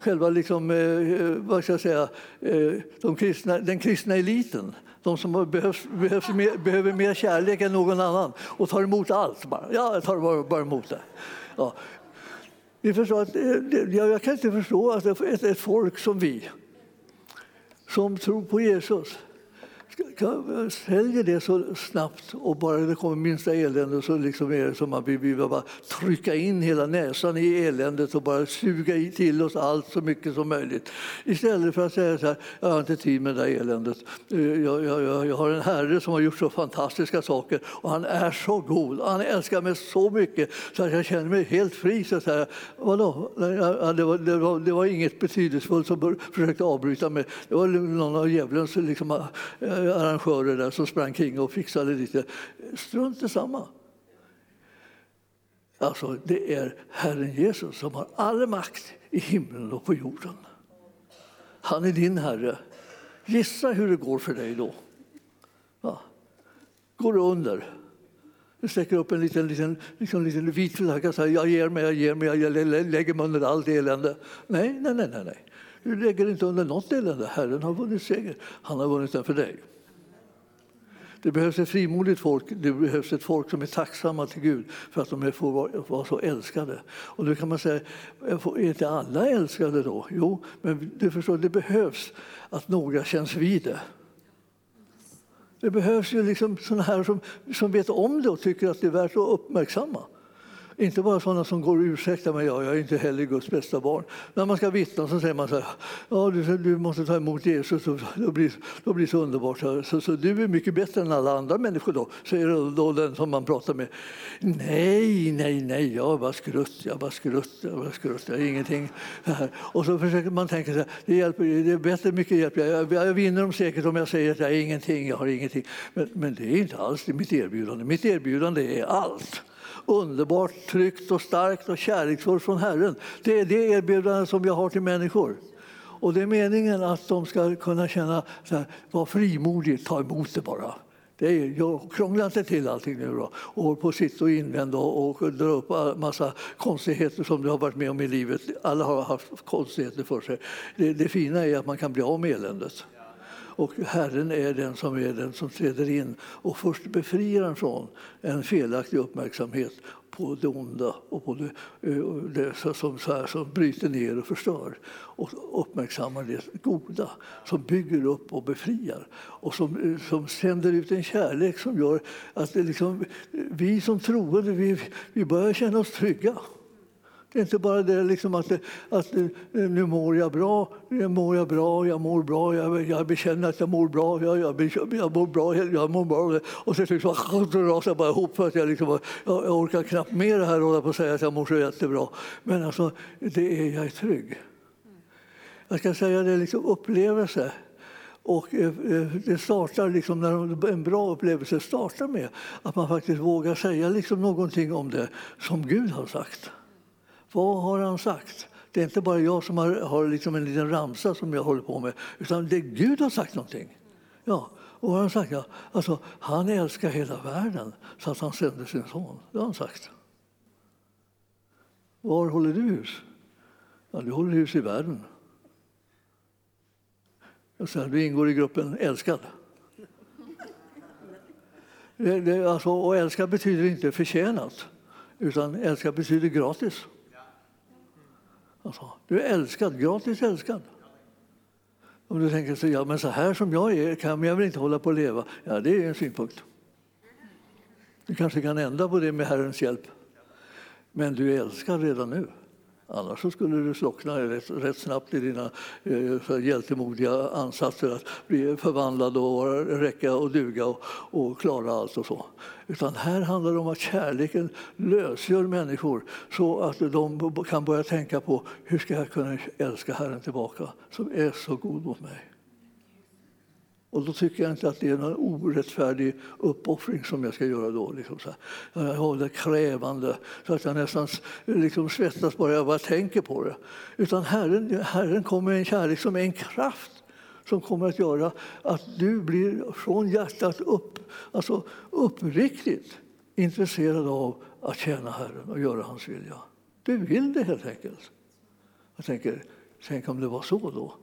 Själva 0.00 0.28
liksom, 0.28 0.70
eh, 0.70 0.76
eh 0.78 1.36
vad 1.36 1.64
ska 1.64 1.72
jag 1.72 1.80
säga, 1.80 2.08
eh, 2.40 2.72
de 3.00 3.16
kristna, 3.16 3.58
den 3.58 3.78
kristna 3.78 4.16
eliten. 4.16 4.74
De 5.02 5.18
som 5.18 5.50
behövs, 5.50 5.82
behövs 5.92 6.28
mer, 6.28 6.56
behöver 6.56 6.92
mer 6.92 7.14
kärlek 7.14 7.60
än 7.60 7.72
någon 7.72 8.00
annan 8.00 8.32
och 8.40 8.68
tar 8.68 8.82
emot 8.82 9.10
allt. 9.10 9.44
Bara. 9.44 9.64
Ja, 9.72 9.94
jag 9.94 10.02
tar 10.02 10.18
bara, 10.18 10.42
bara 10.42 10.60
emot 10.60 10.88
det. 10.88 11.00
Ja. 11.56 11.74
Ni 12.82 12.94
förstår 12.94 13.22
att, 13.22 13.36
eh, 13.36 13.42
jag 13.90 14.22
kan 14.22 14.32
inte 14.32 14.52
förstå 14.52 14.90
att 14.90 15.06
ett, 15.06 15.42
ett 15.42 15.58
folk 15.58 15.98
som 15.98 16.18
vi, 16.18 16.48
som 17.88 18.16
tror 18.18 18.42
på 18.42 18.60
Jesus, 18.60 19.18
säljer 20.70 21.22
det 21.22 21.40
så 21.40 21.74
snabbt 21.74 22.34
och 22.34 22.56
bara 22.56 22.76
det 22.76 22.94
kommer 22.94 23.16
minsta 23.16 23.54
elände 23.54 24.02
så 24.02 24.16
liksom 24.16 24.52
är 24.52 24.66
det 24.66 24.74
som 24.74 24.92
att 24.92 25.08
vi 25.08 25.16
vill 25.16 25.36
bara 25.36 25.62
trycka 26.00 26.34
in 26.34 26.62
hela 26.62 26.86
näsan 26.86 27.36
i 27.36 27.64
eländet 27.64 28.14
och 28.14 28.22
bara 28.22 28.46
suga 28.46 29.12
till 29.16 29.42
oss 29.42 29.56
allt 29.56 29.88
så 29.88 30.00
mycket 30.00 30.34
som 30.34 30.48
möjligt. 30.48 30.92
Istället 31.24 31.74
för 31.74 31.86
att 31.86 31.92
säga 31.92 32.18
så 32.18 32.26
här, 32.26 32.36
jag 32.60 32.68
har 32.68 32.80
inte 32.80 32.96
tid 32.96 33.22
med 33.22 33.34
det 33.34 33.42
där 33.42 33.60
eländet. 33.60 33.98
Eh, 34.30 34.40
jag, 34.40 34.84
jag, 34.84 35.26
jag 35.26 35.36
har 35.36 35.50
en 35.50 35.62
herre 35.62 36.00
som 36.00 36.12
har 36.12 36.20
gjort 36.20 36.38
så 36.38 36.50
fantastiska 36.50 37.22
saker 37.22 37.60
och 37.64 37.90
han 37.90 38.04
är 38.04 38.30
så 38.30 38.60
god. 38.60 39.00
Han 39.00 39.20
älskar 39.20 39.62
mig 39.62 39.76
så 39.76 40.10
mycket 40.10 40.50
så 40.72 40.84
att 40.84 40.92
jag 40.92 41.04
känner 41.04 41.28
mig 41.28 41.44
helt 41.44 41.74
fri. 41.74 42.04
Så 42.04 42.20
här, 42.26 42.46
vadå? 42.78 43.32
Det 43.96 44.04
var, 44.04 44.18
det, 44.18 44.36
var, 44.36 44.60
det 44.60 44.72
var 44.72 44.84
inget 44.84 45.20
betydelsefullt 45.20 45.86
som 45.86 46.16
försökte 46.32 46.64
avbryta 46.64 47.10
mig. 47.10 47.24
Det 47.48 47.54
var 47.54 47.66
någon 47.66 48.16
av 48.16 48.30
djävulens 48.30 48.76
liksom, 48.76 49.10
eh, 49.60 49.81
arrangörer 49.88 50.56
där 50.56 50.70
som 50.70 50.86
sprang 50.86 51.12
kring 51.12 51.40
och 51.40 51.52
fixade 51.52 51.94
lite. 51.94 52.24
Strunt 52.76 53.32
samma. 53.32 53.68
Alltså, 55.78 56.18
det 56.24 56.54
är 56.54 56.74
Herren 56.90 57.32
Jesus 57.32 57.78
som 57.78 57.94
har 57.94 58.08
all 58.16 58.46
makt 58.46 58.92
i 59.10 59.18
himlen 59.18 59.72
och 59.72 59.84
på 59.84 59.94
jorden. 59.94 60.34
Han 61.60 61.84
är 61.84 61.92
din 61.92 62.18
Herre. 62.18 62.58
Gissa 63.26 63.72
hur 63.72 63.88
det 63.88 63.96
går 63.96 64.18
för 64.18 64.34
dig 64.34 64.54
då. 64.54 64.74
Ja. 65.80 66.00
Går 66.96 67.12
du 67.12 67.20
under? 67.20 67.76
Du 68.60 68.68
sträcker 68.68 68.96
upp 68.96 69.12
en 69.12 69.20
liten, 69.20 69.48
liten, 69.48 69.76
liksom 69.98 70.24
liten 70.24 70.50
vit 70.50 70.76
flagga 70.76 71.08
och 71.08 71.14
säger 71.14 71.34
jag 71.34 71.48
ger 71.48 71.68
mig, 71.68 71.82
jag 71.82 71.94
ger 71.94 72.14
mig, 72.14 72.28
jag 72.28 72.52
lägger 72.86 73.14
mig 73.14 73.24
under 73.24 73.40
allt 73.40 73.68
elände. 73.68 74.16
Nej, 74.46 74.72
nej, 74.80 74.94
nej, 74.94 75.08
nej. 75.24 75.46
Du 75.82 75.96
lägger 75.96 76.30
inte 76.30 76.46
under 76.46 76.64
något 76.64 76.92
elände. 76.92 77.26
Herren 77.26 77.62
har 77.62 77.74
vunnit 77.74 78.02
seger. 78.02 78.36
Han 78.42 78.80
har 78.80 78.88
vunnit 78.88 79.12
den 79.12 79.24
för 79.24 79.34
dig. 79.34 79.62
Det 81.22 81.32
behövs 81.32 81.58
ett 81.58 81.68
frimodigt 81.68 82.20
folk, 82.20 82.44
det 82.48 82.72
behövs 82.72 83.12
ett 83.12 83.22
folk 83.22 83.50
som 83.50 83.62
är 83.62 83.66
tacksamma 83.66 84.26
till 84.26 84.42
Gud 84.42 84.64
för 84.70 85.02
att 85.02 85.10
de 85.10 85.32
får 85.32 85.82
vara 85.88 86.04
så 86.04 86.18
älskade. 86.18 86.80
Och 86.90 87.24
då 87.24 87.34
kan 87.34 87.48
man 87.48 87.58
säga, 87.58 87.80
är 88.20 88.58
inte 88.60 88.88
alla 88.88 89.28
älskade 89.28 89.82
då? 89.82 90.06
Jo, 90.10 90.44
men 90.62 90.90
du 90.98 91.10
förstår, 91.10 91.38
det 91.38 91.48
behövs 91.48 92.12
att 92.50 92.68
några 92.68 93.04
känns 93.04 93.36
vid 93.36 93.62
det. 93.64 93.80
Det 95.60 95.70
behövs 95.70 96.12
ju 96.12 96.22
liksom 96.22 96.56
sådana 96.56 96.82
här 96.82 97.04
som, 97.04 97.20
som 97.54 97.72
vet 97.72 97.90
om 97.90 98.22
det 98.22 98.28
och 98.28 98.40
tycker 98.40 98.68
att 98.68 98.80
det 98.80 98.86
är 98.86 98.90
värt 98.90 99.10
att 99.10 99.28
uppmärksamma. 99.28 100.02
Inte 100.76 101.02
bara 101.02 101.20
sådana 101.20 101.44
som 101.44 101.60
går 101.60 101.76
och 101.76 101.82
ursäktar 101.82 102.32
mig, 102.32 102.46
ja, 102.46 102.62
jag 102.62 102.74
är 102.74 102.78
inte 102.80 102.96
heller 102.96 103.24
Guds 103.24 103.48
bästa 103.50 103.80
barn. 103.80 104.04
När 104.34 104.46
man 104.46 104.56
ska 104.56 104.70
vittna 104.70 105.08
så 105.08 105.20
säger 105.20 105.34
man 105.34 105.48
så 105.48 105.54
här, 105.54 105.64
ja, 106.08 106.30
du, 106.30 106.58
du 106.58 106.78
måste 106.78 107.04
ta 107.04 107.16
emot 107.16 107.46
Jesus, 107.46 107.84
då 108.14 108.30
blir, 108.30 108.52
då 108.84 108.92
blir 108.92 109.06
så 109.06 109.18
underbart. 109.18 109.58
Så, 109.84 110.00
så, 110.00 110.12
du 110.12 110.42
är 110.42 110.48
mycket 110.48 110.74
bättre 110.74 111.00
än 111.00 111.12
alla 111.12 111.38
andra 111.38 111.58
människor 111.58 111.92
då, 111.92 112.08
säger 112.24 112.76
då 112.76 112.92
den 112.92 113.14
som 113.14 113.30
man 113.30 113.44
pratar 113.44 113.74
med. 113.74 113.88
Nej, 114.40 115.32
nej, 115.32 115.62
nej, 115.62 115.94
jag 115.94 116.20
bara 116.20 116.32
skrutt, 116.32 116.80
jag 116.84 116.98
bara 116.98 117.10
skrutt, 117.10 117.58
jag 117.60 117.78
bara 117.78 117.92
skrutt, 117.92 118.28
jag 118.28 118.40
är 118.40 118.44
ingenting. 118.44 118.88
Och 119.54 119.86
så 119.86 119.98
försöker 119.98 120.30
man 120.30 120.48
tänka 120.48 120.72
så 120.72 120.78
här, 120.78 120.88
det, 121.06 121.14
hjälper, 121.14 121.44
det 121.44 121.70
är 121.72 121.76
bättre 121.76 122.12
mycket 122.12 122.38
hjälp, 122.38 122.56
jag, 122.56 122.92
jag 122.92 123.14
vinner 123.14 123.42
dem 123.42 123.52
säkert 123.52 123.84
om 123.84 123.96
jag 123.96 124.08
säger 124.08 124.32
att 124.32 124.38
jag 124.38 124.50
är 124.52 124.60
ingenting, 124.60 125.08
jag 125.08 125.16
har 125.16 125.26
ingenting. 125.26 125.64
Men, 125.94 126.08
men 126.12 126.34
det 126.34 126.44
är 126.44 126.56
inte 126.56 126.76
alls 126.76 127.04
det 127.04 127.12
mitt 127.12 127.32
erbjudande, 127.32 127.84
mitt 127.84 128.04
erbjudande 128.04 128.80
är 128.80 128.84
allt 128.84 129.42
underbart, 129.86 130.52
tryggt 130.68 131.10
och 131.10 131.20
starkt 131.20 131.68
och 131.68 131.78
kärleksfullt 131.78 132.42
från 132.42 132.58
Herren. 132.58 132.94
Det 133.24 133.40
är 133.40 133.44
det 133.44 133.66
erbjudande 133.66 134.26
som 134.26 134.44
jag 134.44 134.54
har 134.54 134.68
till 134.68 134.80
människor. 134.80 135.36
Och 136.02 136.14
det 136.14 136.22
är 136.22 136.26
meningen 136.26 136.82
att 136.82 137.08
de 137.08 137.26
ska 137.26 137.56
kunna 137.56 137.88
känna, 137.88 138.22
så 138.44 138.56
här, 138.56 138.64
var 138.90 139.06
frimodig, 139.06 139.84
ta 139.84 140.00
emot 140.00 140.34
det 140.34 140.40
bara. 140.40 140.74
Det 141.18 141.28
är, 141.28 141.54
jag 141.58 141.92
krånglar 141.92 142.26
inte 142.26 142.44
till 142.44 142.68
allting 142.68 142.98
nu 142.98 143.06
då 143.06 143.30
och 143.36 143.80
på 143.80 143.92
sitt 143.92 144.22
och 144.22 144.30
invända 144.30 144.78
och, 144.78 145.22
och 145.22 145.32
dra 145.32 145.44
upp 145.44 145.70
en 145.70 146.00
massa 146.00 146.32
konstigheter 146.56 147.24
som 147.24 147.42
du 147.42 147.48
har 147.48 147.58
varit 147.58 147.76
med 147.76 147.90
om 147.90 148.00
i 148.00 148.08
livet. 148.08 148.40
Alla 148.62 148.84
har 148.84 149.02
haft 149.02 149.26
konstigheter 149.44 150.02
för 150.02 150.20
sig. 150.20 150.38
Det, 150.76 150.92
det 150.92 151.08
fina 151.08 151.46
är 151.46 151.58
att 151.58 151.66
man 151.66 151.76
kan 151.76 151.92
bli 151.92 152.02
av 152.02 152.20
med 152.20 152.30
eländet. 152.30 152.84
Och 153.56 153.72
Herren 153.86 154.32
är 154.32 154.54
den 154.54 154.76
som 154.76 154.96
är 154.96 155.12
den 155.12 155.32
som 155.32 155.48
träder 155.48 155.90
in 155.90 156.14
och 156.22 156.56
först 156.56 156.86
befriar 156.86 157.42
en 157.42 157.56
från 157.56 157.88
en 158.20 158.42
felaktig 158.42 158.98
uppmärksamhet 158.98 159.72
på 160.16 160.36
det 160.40 160.48
onda 160.48 160.94
och 161.08 161.24
på 161.24 161.34
det, 161.34 161.50
eh, 161.90 162.04
det 162.14 162.54
som, 162.74 162.98
så 162.98 163.12
här, 163.12 163.26
som 163.26 163.52
bryter 163.52 163.88
ner 163.88 164.18
och 164.18 164.26
förstör 164.26 164.78
och 164.90 165.60
uppmärksammar 165.60 166.24
det 166.24 166.62
goda 166.62 167.10
som 167.44 167.62
bygger 167.62 168.04
upp 168.04 168.32
och 168.32 168.44
befriar 168.44 169.06
och 169.14 169.54
som, 169.54 169.92
eh, 169.92 170.08
som 170.08 170.28
sänder 170.28 170.72
ut 170.72 170.92
en 170.92 171.02
kärlek 171.02 171.58
som 171.58 171.78
gör 171.78 172.00
att 172.34 172.52
det 172.52 172.62
liksom, 172.62 173.04
eh, 173.32 173.40
vi 173.50 173.80
som 173.80 174.00
troende 174.00 174.52
vi, 174.52 174.80
vi 175.12 175.24
börjar 175.24 175.52
känna 175.52 175.78
oss 175.78 175.92
trygga. 175.92 176.36
Det 177.32 177.38
är 177.38 177.42
inte 177.42 177.58
bara 177.58 177.82
det 177.82 178.02
liksom 178.02 178.34
att, 178.34 178.52
att 178.88 179.14
eh, 179.14 179.26
nu 179.52 179.86
mår 179.86 180.16
jag 180.16 180.32
bra, 180.32 180.68
nu 180.88 181.08
mår 181.08 181.36
jag 181.36 181.48
bra, 181.48 181.86
jag 181.86 182.00
mår 182.00 182.22
bra, 182.22 182.54
jag, 182.54 182.88
jag 182.88 183.06
bekänner 183.06 183.48
att 183.48 183.60
jag 183.60 183.68
mår 183.68 183.88
bra, 183.88 184.22
jag, 184.22 184.38
jag, 184.38 184.70
jag 184.94 185.16
mår 185.16 185.26
bra, 185.26 185.56
jag 185.56 185.90
mår 185.90 186.04
bra. 186.04 186.40
Och 186.46 186.76
så 186.76 186.82
liksom, 186.82 187.14
rasar 187.52 187.90
jag 187.90 187.96
bara 187.96 188.08
ihop 188.08 188.36
för 188.36 188.48
att 188.48 188.54
jag, 188.54 188.68
liksom, 188.68 188.98
jag, 189.24 189.44
jag 189.44 189.56
orkar 189.56 189.82
knappt 189.82 190.12
med 190.12 190.40
det 190.40 190.46
här 190.46 190.62
och 190.62 190.82
på 190.82 190.88
att 190.88 190.96
säga 190.96 191.14
att 191.14 191.22
jag 191.22 191.32
mår 191.32 191.46
så 191.46 191.54
jättebra. 191.54 192.08
Men 192.42 192.64
alltså, 192.64 192.90
det 193.18 193.60
är, 193.60 193.74
jag 193.74 193.84
är 193.84 193.90
trygg. 193.90 194.40
Jag 195.68 195.78
ska 195.78 195.94
säga 195.94 196.22
det 196.22 196.32
är 196.32 196.38
liksom 196.38 196.64
upplevelse. 196.64 197.52
Och 198.22 198.54
eh, 198.54 198.66
eh, 198.66 199.06
det 199.24 199.38
startar 199.38 199.90
liksom 199.90 200.20
när 200.20 200.68
en 200.68 200.82
bra 200.82 201.10
upplevelse 201.10 201.60
startar 201.60 202.08
med 202.08 202.28
att 202.62 202.76
man 202.76 202.88
faktiskt 202.88 203.20
vågar 203.20 203.54
säga 203.54 203.88
liksom 203.88 204.20
någonting 204.20 204.72
om 204.72 204.90
det 204.90 205.08
som 205.38 205.66
Gud 205.66 205.90
har 205.90 206.06
sagt. 206.06 206.50
Vad 207.32 207.62
har 207.62 207.78
han 207.78 207.98
sagt? 207.98 208.48
Det 208.72 208.80
är 208.80 208.84
inte 208.84 209.00
bara 209.00 209.20
jag 209.20 209.44
som 209.44 209.58
har, 209.58 209.80
har 209.80 210.08
liksom 210.08 210.34
en 210.34 210.44
liten 210.44 210.70
ramsa 210.70 211.14
som 211.14 211.32
jag 211.32 211.42
håller 211.42 211.62
på 211.62 211.78
med, 211.78 211.92
utan 212.18 212.48
det 212.48 212.60
Gud 212.60 213.00
har 213.00 213.10
sagt 213.10 213.34
någonting. 213.34 213.78
Ja, 214.24 214.50
och 214.58 214.88
vad 214.88 214.92
har 214.92 215.00
han 215.00 215.10
sagt? 215.10 215.32
Ja, 215.32 215.44
alltså, 215.72 215.98
han 216.04 216.48
älskar 216.48 216.90
hela 216.90 217.22
världen 217.22 217.72
så 217.98 218.10
att 218.10 218.18
han 218.18 218.32
sände 218.32 218.66
sin 218.66 218.84
son. 218.88 219.18
Det 219.32 219.38
har 219.38 219.44
han 219.44 219.54
sagt. 219.54 219.90
Var 222.00 222.30
håller 222.30 222.52
du 222.52 222.60
hus? 222.60 223.02
Ja, 223.90 224.00
du 224.00 224.12
håller 224.12 224.32
hus 224.32 224.54
i 224.54 224.60
världen. 224.60 225.04
Jag 227.56 227.68
säger, 227.68 227.88
du 227.88 228.04
ingår 228.04 228.30
i 228.30 228.34
gruppen 228.34 228.76
älskad. 228.80 229.20
Det, 231.96 232.20
det, 232.20 232.50
alltså, 232.52 232.70
och 232.70 232.96
älskad 232.96 233.30
betyder 233.30 233.64
inte 233.64 233.92
förtjänat, 233.92 234.66
utan 235.18 235.54
älskad 235.54 235.94
betyder 235.94 236.28
gratis. 236.28 236.86
Alltså, 238.62 238.92
du 239.08 239.20
är 239.20 239.34
älskad, 239.34 239.80
gratis 239.80 240.22
älskad. 240.22 240.62
Om 242.08 242.20
du 242.20 242.30
tänker 242.30 242.54
så, 242.54 242.66
ja, 242.66 242.84
men 242.84 242.98
så 242.98 243.08
här 243.08 243.34
som 243.34 243.52
jag 243.52 243.72
är 243.72 243.94
kan 243.94 244.22
jag 244.22 244.36
väl 244.36 244.46
inte 244.46 244.58
hålla 244.58 244.78
på 244.78 244.90
att 244.90 244.96
leva. 244.96 245.24
Ja, 245.44 245.60
det 245.60 245.70
är 245.70 245.88
en 245.88 245.94
synpunkt. 245.94 246.42
Du 248.06 248.14
kanske 248.14 248.42
kan 248.42 248.58
ändra 248.58 248.88
på 248.88 249.00
det 249.00 249.12
med 249.12 249.26
Herrens 249.26 249.62
hjälp. 249.62 249.86
Men 250.92 251.14
du 251.14 251.34
är 251.34 251.40
älskad 251.40 251.82
redan 251.82 252.10
nu. 252.10 252.28
Annars 252.94 253.20
så 253.20 253.30
skulle 253.30 253.56
du 253.56 253.74
slockna 253.74 254.20
rätt, 254.20 254.50
rätt 254.50 254.78
snabbt 254.78 255.14
i 255.14 255.20
dina 255.20 255.50
eh, 255.84 256.38
hjältemodiga 256.40 257.28
ansatser 257.28 257.90
att 257.90 258.04
bli 258.26 258.56
förvandlad 258.56 259.16
och 259.16 259.66
räcka 259.66 260.14
och 260.14 260.30
duga 260.30 260.66
och, 260.66 260.82
och 261.10 261.40
klara 261.40 261.72
allt 261.72 261.96
och 261.96 262.06
så. 262.06 262.26
Utan 262.66 262.94
här 262.94 263.20
handlar 263.20 263.52
det 263.52 263.58
om 263.58 263.68
att 263.68 263.78
kärleken 263.78 264.48
lösgör 264.76 265.42
människor 265.42 266.04
så 266.36 266.60
att 266.60 266.78
de 266.78 267.44
kan 267.48 267.64
börja 267.64 267.82
tänka 267.82 268.20
på 268.20 268.42
hur 268.64 268.78
ska 268.78 268.94
jag 268.94 269.10
kunna 269.10 269.38
älska 269.58 269.94
Herren 269.94 270.20
tillbaka 270.20 270.68
som 270.90 271.10
är 271.14 271.30
så 271.30 271.56
god 271.56 271.84
mot 271.84 272.00
mig. 272.00 272.31
Och 273.92 274.04
då 274.04 274.12
tycker 274.12 274.42
jag 274.42 274.52
inte 274.52 274.68
att 274.68 274.80
det 274.80 274.88
är 274.88 274.96
någon 274.96 275.16
orättfärdig 275.16 276.14
uppoffring 276.38 277.04
som 277.04 277.24
jag 277.24 277.34
ska 277.34 277.46
göra 277.46 277.70
då. 277.70 277.92
Liksom 277.92 278.18
så 278.18 278.28
här. 278.28 278.86
Jag 278.86 278.94
har 278.94 279.16
det 279.16 279.28
krävande 279.28 280.16
så 280.46 280.54
att 280.54 280.64
jag 280.64 280.74
nästan 280.74 281.08
liksom 281.44 281.88
svettas 281.88 282.36
bara 282.36 282.52
jag 282.52 282.66
bara 282.66 282.78
tänker 282.78 283.20
på 283.20 283.44
det. 283.44 283.56
Utan 283.96 284.24
Herren, 284.24 284.80
Herren 284.82 285.22
kommer 285.22 285.50
med 285.50 285.58
en 285.58 285.64
kärlek 285.64 285.98
som 285.98 286.16
är 286.16 286.20
en 286.20 286.32
kraft 286.32 286.90
som 287.48 287.60
kommer 287.60 287.88
att 287.88 287.98
göra 287.98 288.32
att 288.62 288.98
du 288.98 289.20
blir 289.20 289.72
från 289.72 290.08
hjärtat 290.08 290.60
upp, 290.60 290.98
alltså 291.32 291.66
uppriktigt 291.90 292.98
intresserad 293.36 294.08
av 294.08 294.42
att 294.60 294.76
tjäna 294.76 295.10
Herren 295.10 295.50
och 295.50 295.60
göra 295.60 295.82
hans 295.82 296.08
vilja. 296.08 296.36
Du 296.82 296.96
vill 296.96 297.32
det 297.32 297.42
helt 297.42 297.66
enkelt. 297.66 298.10
Jag 298.96 299.04
tänker, 299.04 299.42
tänk 299.88 300.08
om 300.08 300.20
det 300.20 300.28
var 300.28 300.42
så 300.42 300.70
då. 300.70 300.94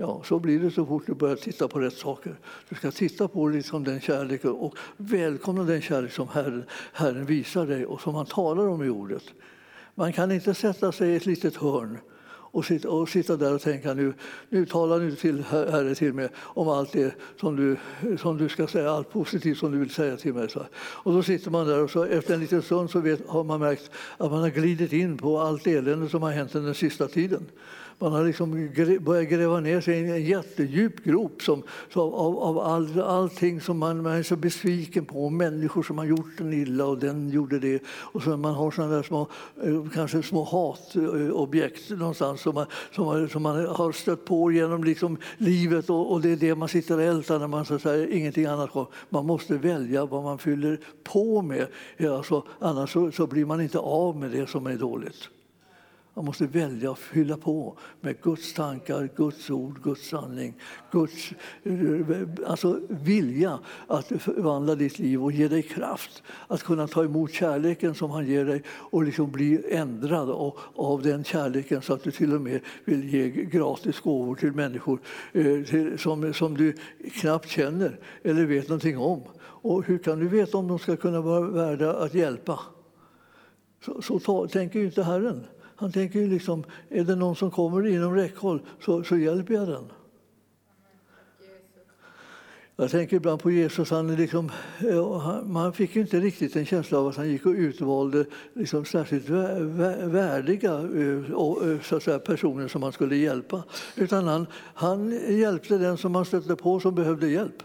Ja, 0.00 0.22
så 0.24 0.38
blir 0.38 0.60
det 0.60 0.70
så 0.70 0.86
fort 0.86 1.06
du 1.06 1.14
börjar 1.14 1.36
titta 1.36 1.68
på 1.68 1.80
rätt 1.80 1.96
saker. 1.96 2.34
Du 2.68 2.76
ska 2.76 2.90
titta 2.90 3.28
på 3.28 3.48
liksom 3.48 3.84
den 3.84 4.00
kärleken 4.00 4.50
och 4.50 4.76
välkomna 4.96 5.64
den 5.64 5.82
kärlek 5.82 6.12
som 6.12 6.28
Herren, 6.28 6.64
Herren 6.92 7.26
visar 7.26 7.66
dig 7.66 7.86
och 7.86 8.00
som 8.00 8.14
han 8.14 8.26
talar 8.26 8.68
om 8.68 8.82
i 8.82 8.88
ordet. 8.88 9.22
Man 9.94 10.12
kan 10.12 10.32
inte 10.32 10.54
sätta 10.54 10.92
sig 10.92 11.10
i 11.10 11.16
ett 11.16 11.26
litet 11.26 11.56
hörn 11.56 11.98
och 12.30 12.64
sitta, 12.64 12.90
och 12.90 13.08
sitta 13.08 13.36
där 13.36 13.54
och 13.54 13.60
tänka 13.60 13.94
nu, 13.94 14.14
nu 14.48 14.66
talar 14.66 14.98
nu 14.98 15.16
till 15.16 15.42
Herre 15.42 15.94
till 15.94 16.12
mig 16.12 16.28
om 16.36 16.68
allt 16.68 16.92
det 16.92 17.14
som 17.40 17.56
du, 17.56 17.76
som 18.16 18.36
du 18.36 18.48
ska 18.48 18.66
säga, 18.66 18.90
allt 18.90 19.10
positivt 19.10 19.58
som 19.58 19.72
du 19.72 19.78
vill 19.78 19.90
säga 19.90 20.16
till 20.16 20.34
mig. 20.34 20.50
Så. 20.50 20.66
Och 20.76 21.12
då 21.12 21.22
sitter 21.22 21.50
man 21.50 21.66
där 21.66 21.82
och 21.82 21.90
så 21.90 22.04
efter 22.04 22.34
en 22.34 22.40
liten 22.40 22.62
stund 22.62 22.90
så 22.90 23.00
vet, 23.00 23.28
har 23.28 23.44
man 23.44 23.60
märkt 23.60 23.90
att 24.16 24.30
man 24.30 24.40
har 24.40 24.50
glidit 24.50 24.92
in 24.92 25.18
på 25.18 25.40
allt 25.40 25.66
elände 25.66 26.08
som 26.08 26.22
har 26.22 26.30
hänt 26.30 26.52
den 26.52 26.74
sista 26.74 27.08
tiden. 27.08 27.46
Man 28.00 28.12
har 28.12 28.24
liksom 28.24 28.70
börjat 29.00 29.28
gräva 29.28 29.60
ner 29.60 29.80
sig 29.80 29.98
i 29.98 30.10
en 30.10 30.24
jättedjup 30.24 31.04
grop 31.04 31.42
som, 31.42 31.62
som 31.92 32.02
av, 32.02 32.38
av 32.38 32.58
all, 32.58 33.00
allting 33.00 33.60
som 33.60 33.78
man, 33.78 34.02
man, 34.02 34.12
är 34.12 34.22
så 34.22 34.36
besviken 34.36 35.04
på. 35.04 35.30
Människor 35.30 35.82
som 35.82 35.98
har 35.98 36.04
gjort 36.04 36.40
en 36.40 36.52
illa 36.52 36.86
och 36.86 36.98
den 36.98 37.30
gjorde 37.30 37.58
det. 37.58 37.82
Och 37.86 38.22
så 38.22 38.36
man 38.36 38.54
har 38.54 38.70
såna 38.70 38.88
där 38.88 39.02
små, 39.02 39.28
eh, 39.62 39.84
kanske 39.94 40.22
små 40.22 40.44
hatobjekt 40.44 41.90
någonstans 41.90 42.40
som 42.40 42.54
man, 42.54 42.66
som 42.94 43.06
man, 43.06 43.28
som 43.28 43.42
man 43.42 43.66
har 43.66 43.92
stött 43.92 44.24
på 44.24 44.52
genom 44.52 44.84
liksom 44.84 45.16
livet 45.38 45.90
och, 45.90 46.12
och, 46.12 46.20
det 46.20 46.30
är 46.30 46.36
det 46.36 46.54
man 46.54 46.68
sitter 46.68 46.96
och 46.96 47.02
ältar 47.02 47.38
när 47.38 47.46
man 47.46 47.64
så 47.64 47.78
säga, 47.78 48.08
ingenting 48.08 48.46
annat 48.46 48.70
kommer. 48.70 48.88
Man 49.08 49.26
måste 49.26 49.56
välja 49.56 50.06
vad 50.06 50.22
man 50.22 50.38
fyller 50.38 50.80
på 51.04 51.42
med. 51.42 51.66
Alltså, 52.00 52.46
annars 52.58 52.92
så, 52.92 53.12
så 53.12 53.26
blir 53.26 53.44
man 53.44 53.60
inte 53.60 53.78
av 53.78 54.16
med 54.16 54.30
det 54.30 54.46
som 54.46 54.66
är 54.66 54.76
dåligt. 54.76 55.28
Man 56.18 56.24
måste 56.24 56.46
välja 56.46 56.92
att 56.92 56.98
fylla 56.98 57.36
på 57.36 57.78
med 58.00 58.22
Guds 58.22 58.54
tankar, 58.54 59.08
Guds 59.16 59.50
ord, 59.50 59.82
Guds 59.82 60.08
sanning, 60.08 60.54
Guds 60.90 61.32
alltså 62.46 62.80
vilja 62.88 63.58
att 63.86 64.06
förvandla 64.06 64.74
ditt 64.74 64.98
liv 64.98 65.24
och 65.24 65.32
ge 65.32 65.48
dig 65.48 65.62
kraft 65.62 66.22
att 66.48 66.62
kunna 66.62 66.86
ta 66.86 67.04
emot 67.04 67.32
kärleken 67.32 67.94
som 67.94 68.10
han 68.10 68.26
ger 68.26 68.44
dig 68.44 68.62
och 68.68 69.02
liksom 69.02 69.30
bli 69.30 69.74
ändrad 69.74 70.54
av 70.74 71.02
den 71.02 71.24
kärleken 71.24 71.82
så 71.82 71.94
att 71.94 72.02
du 72.02 72.10
till 72.10 72.34
och 72.34 72.40
med 72.40 72.60
vill 72.84 73.14
ge 73.14 73.30
gratis 73.30 74.00
gåvor 74.00 74.34
till 74.34 74.52
människor 74.52 75.00
eh, 75.32 75.96
som, 75.96 76.34
som 76.34 76.56
du 76.56 76.76
knappt 77.20 77.48
känner 77.48 78.00
eller 78.22 78.46
vet 78.46 78.68
någonting 78.68 78.98
om. 78.98 79.22
Och 79.40 79.84
hur 79.84 79.98
kan 79.98 80.18
du 80.18 80.28
veta 80.28 80.58
om 80.58 80.68
de 80.68 80.78
ska 80.78 80.96
kunna 80.96 81.20
vara 81.20 81.40
värda 81.40 81.92
att 81.92 82.14
hjälpa? 82.14 82.60
Så, 83.84 84.02
så 84.02 84.18
ta, 84.18 84.48
tänker 84.48 84.78
ju 84.78 84.86
inte 84.86 85.02
Herren. 85.02 85.44
Han 85.80 85.92
tänker 85.92 86.18
ju 86.18 86.28
liksom, 86.28 86.64
är 86.88 87.04
det 87.04 87.16
någon 87.16 87.36
som 87.36 87.50
kommer 87.50 87.86
inom 87.86 88.14
räckhåll 88.14 88.60
så, 88.80 89.04
så 89.04 89.16
hjälper 89.16 89.54
jag 89.54 89.68
den. 89.68 89.84
Jag 92.76 92.90
tänker 92.90 93.16
ibland 93.16 93.40
på 93.40 93.50
Jesus. 93.50 93.90
Han, 93.90 94.16
liksom, 94.16 94.50
eh, 94.78 95.42
man 95.44 95.72
fick 95.72 95.96
inte 95.96 96.20
riktigt 96.20 96.56
en 96.56 96.66
känsla 96.66 96.98
av 96.98 97.06
att 97.06 97.16
han 97.16 97.28
gick 97.28 97.46
och 97.46 97.52
utvalde 97.52 98.24
liksom 98.54 98.84
särskilt 98.84 99.28
värdiga 99.28 100.72
eh, 100.72 101.72
eh, 101.72 101.80
så 101.82 102.00
säga, 102.00 102.18
personer 102.18 102.68
som 102.68 102.82
han 102.82 102.92
skulle 102.92 103.16
hjälpa. 103.16 103.62
Utan 103.96 104.26
han, 104.26 104.46
han 104.74 105.10
hjälpte 105.38 105.78
den 105.78 105.96
som 105.96 106.14
han 106.14 106.24
stötte 106.24 106.56
på 106.56 106.80
som 106.80 106.94
behövde 106.94 107.28
hjälp. 107.28 107.62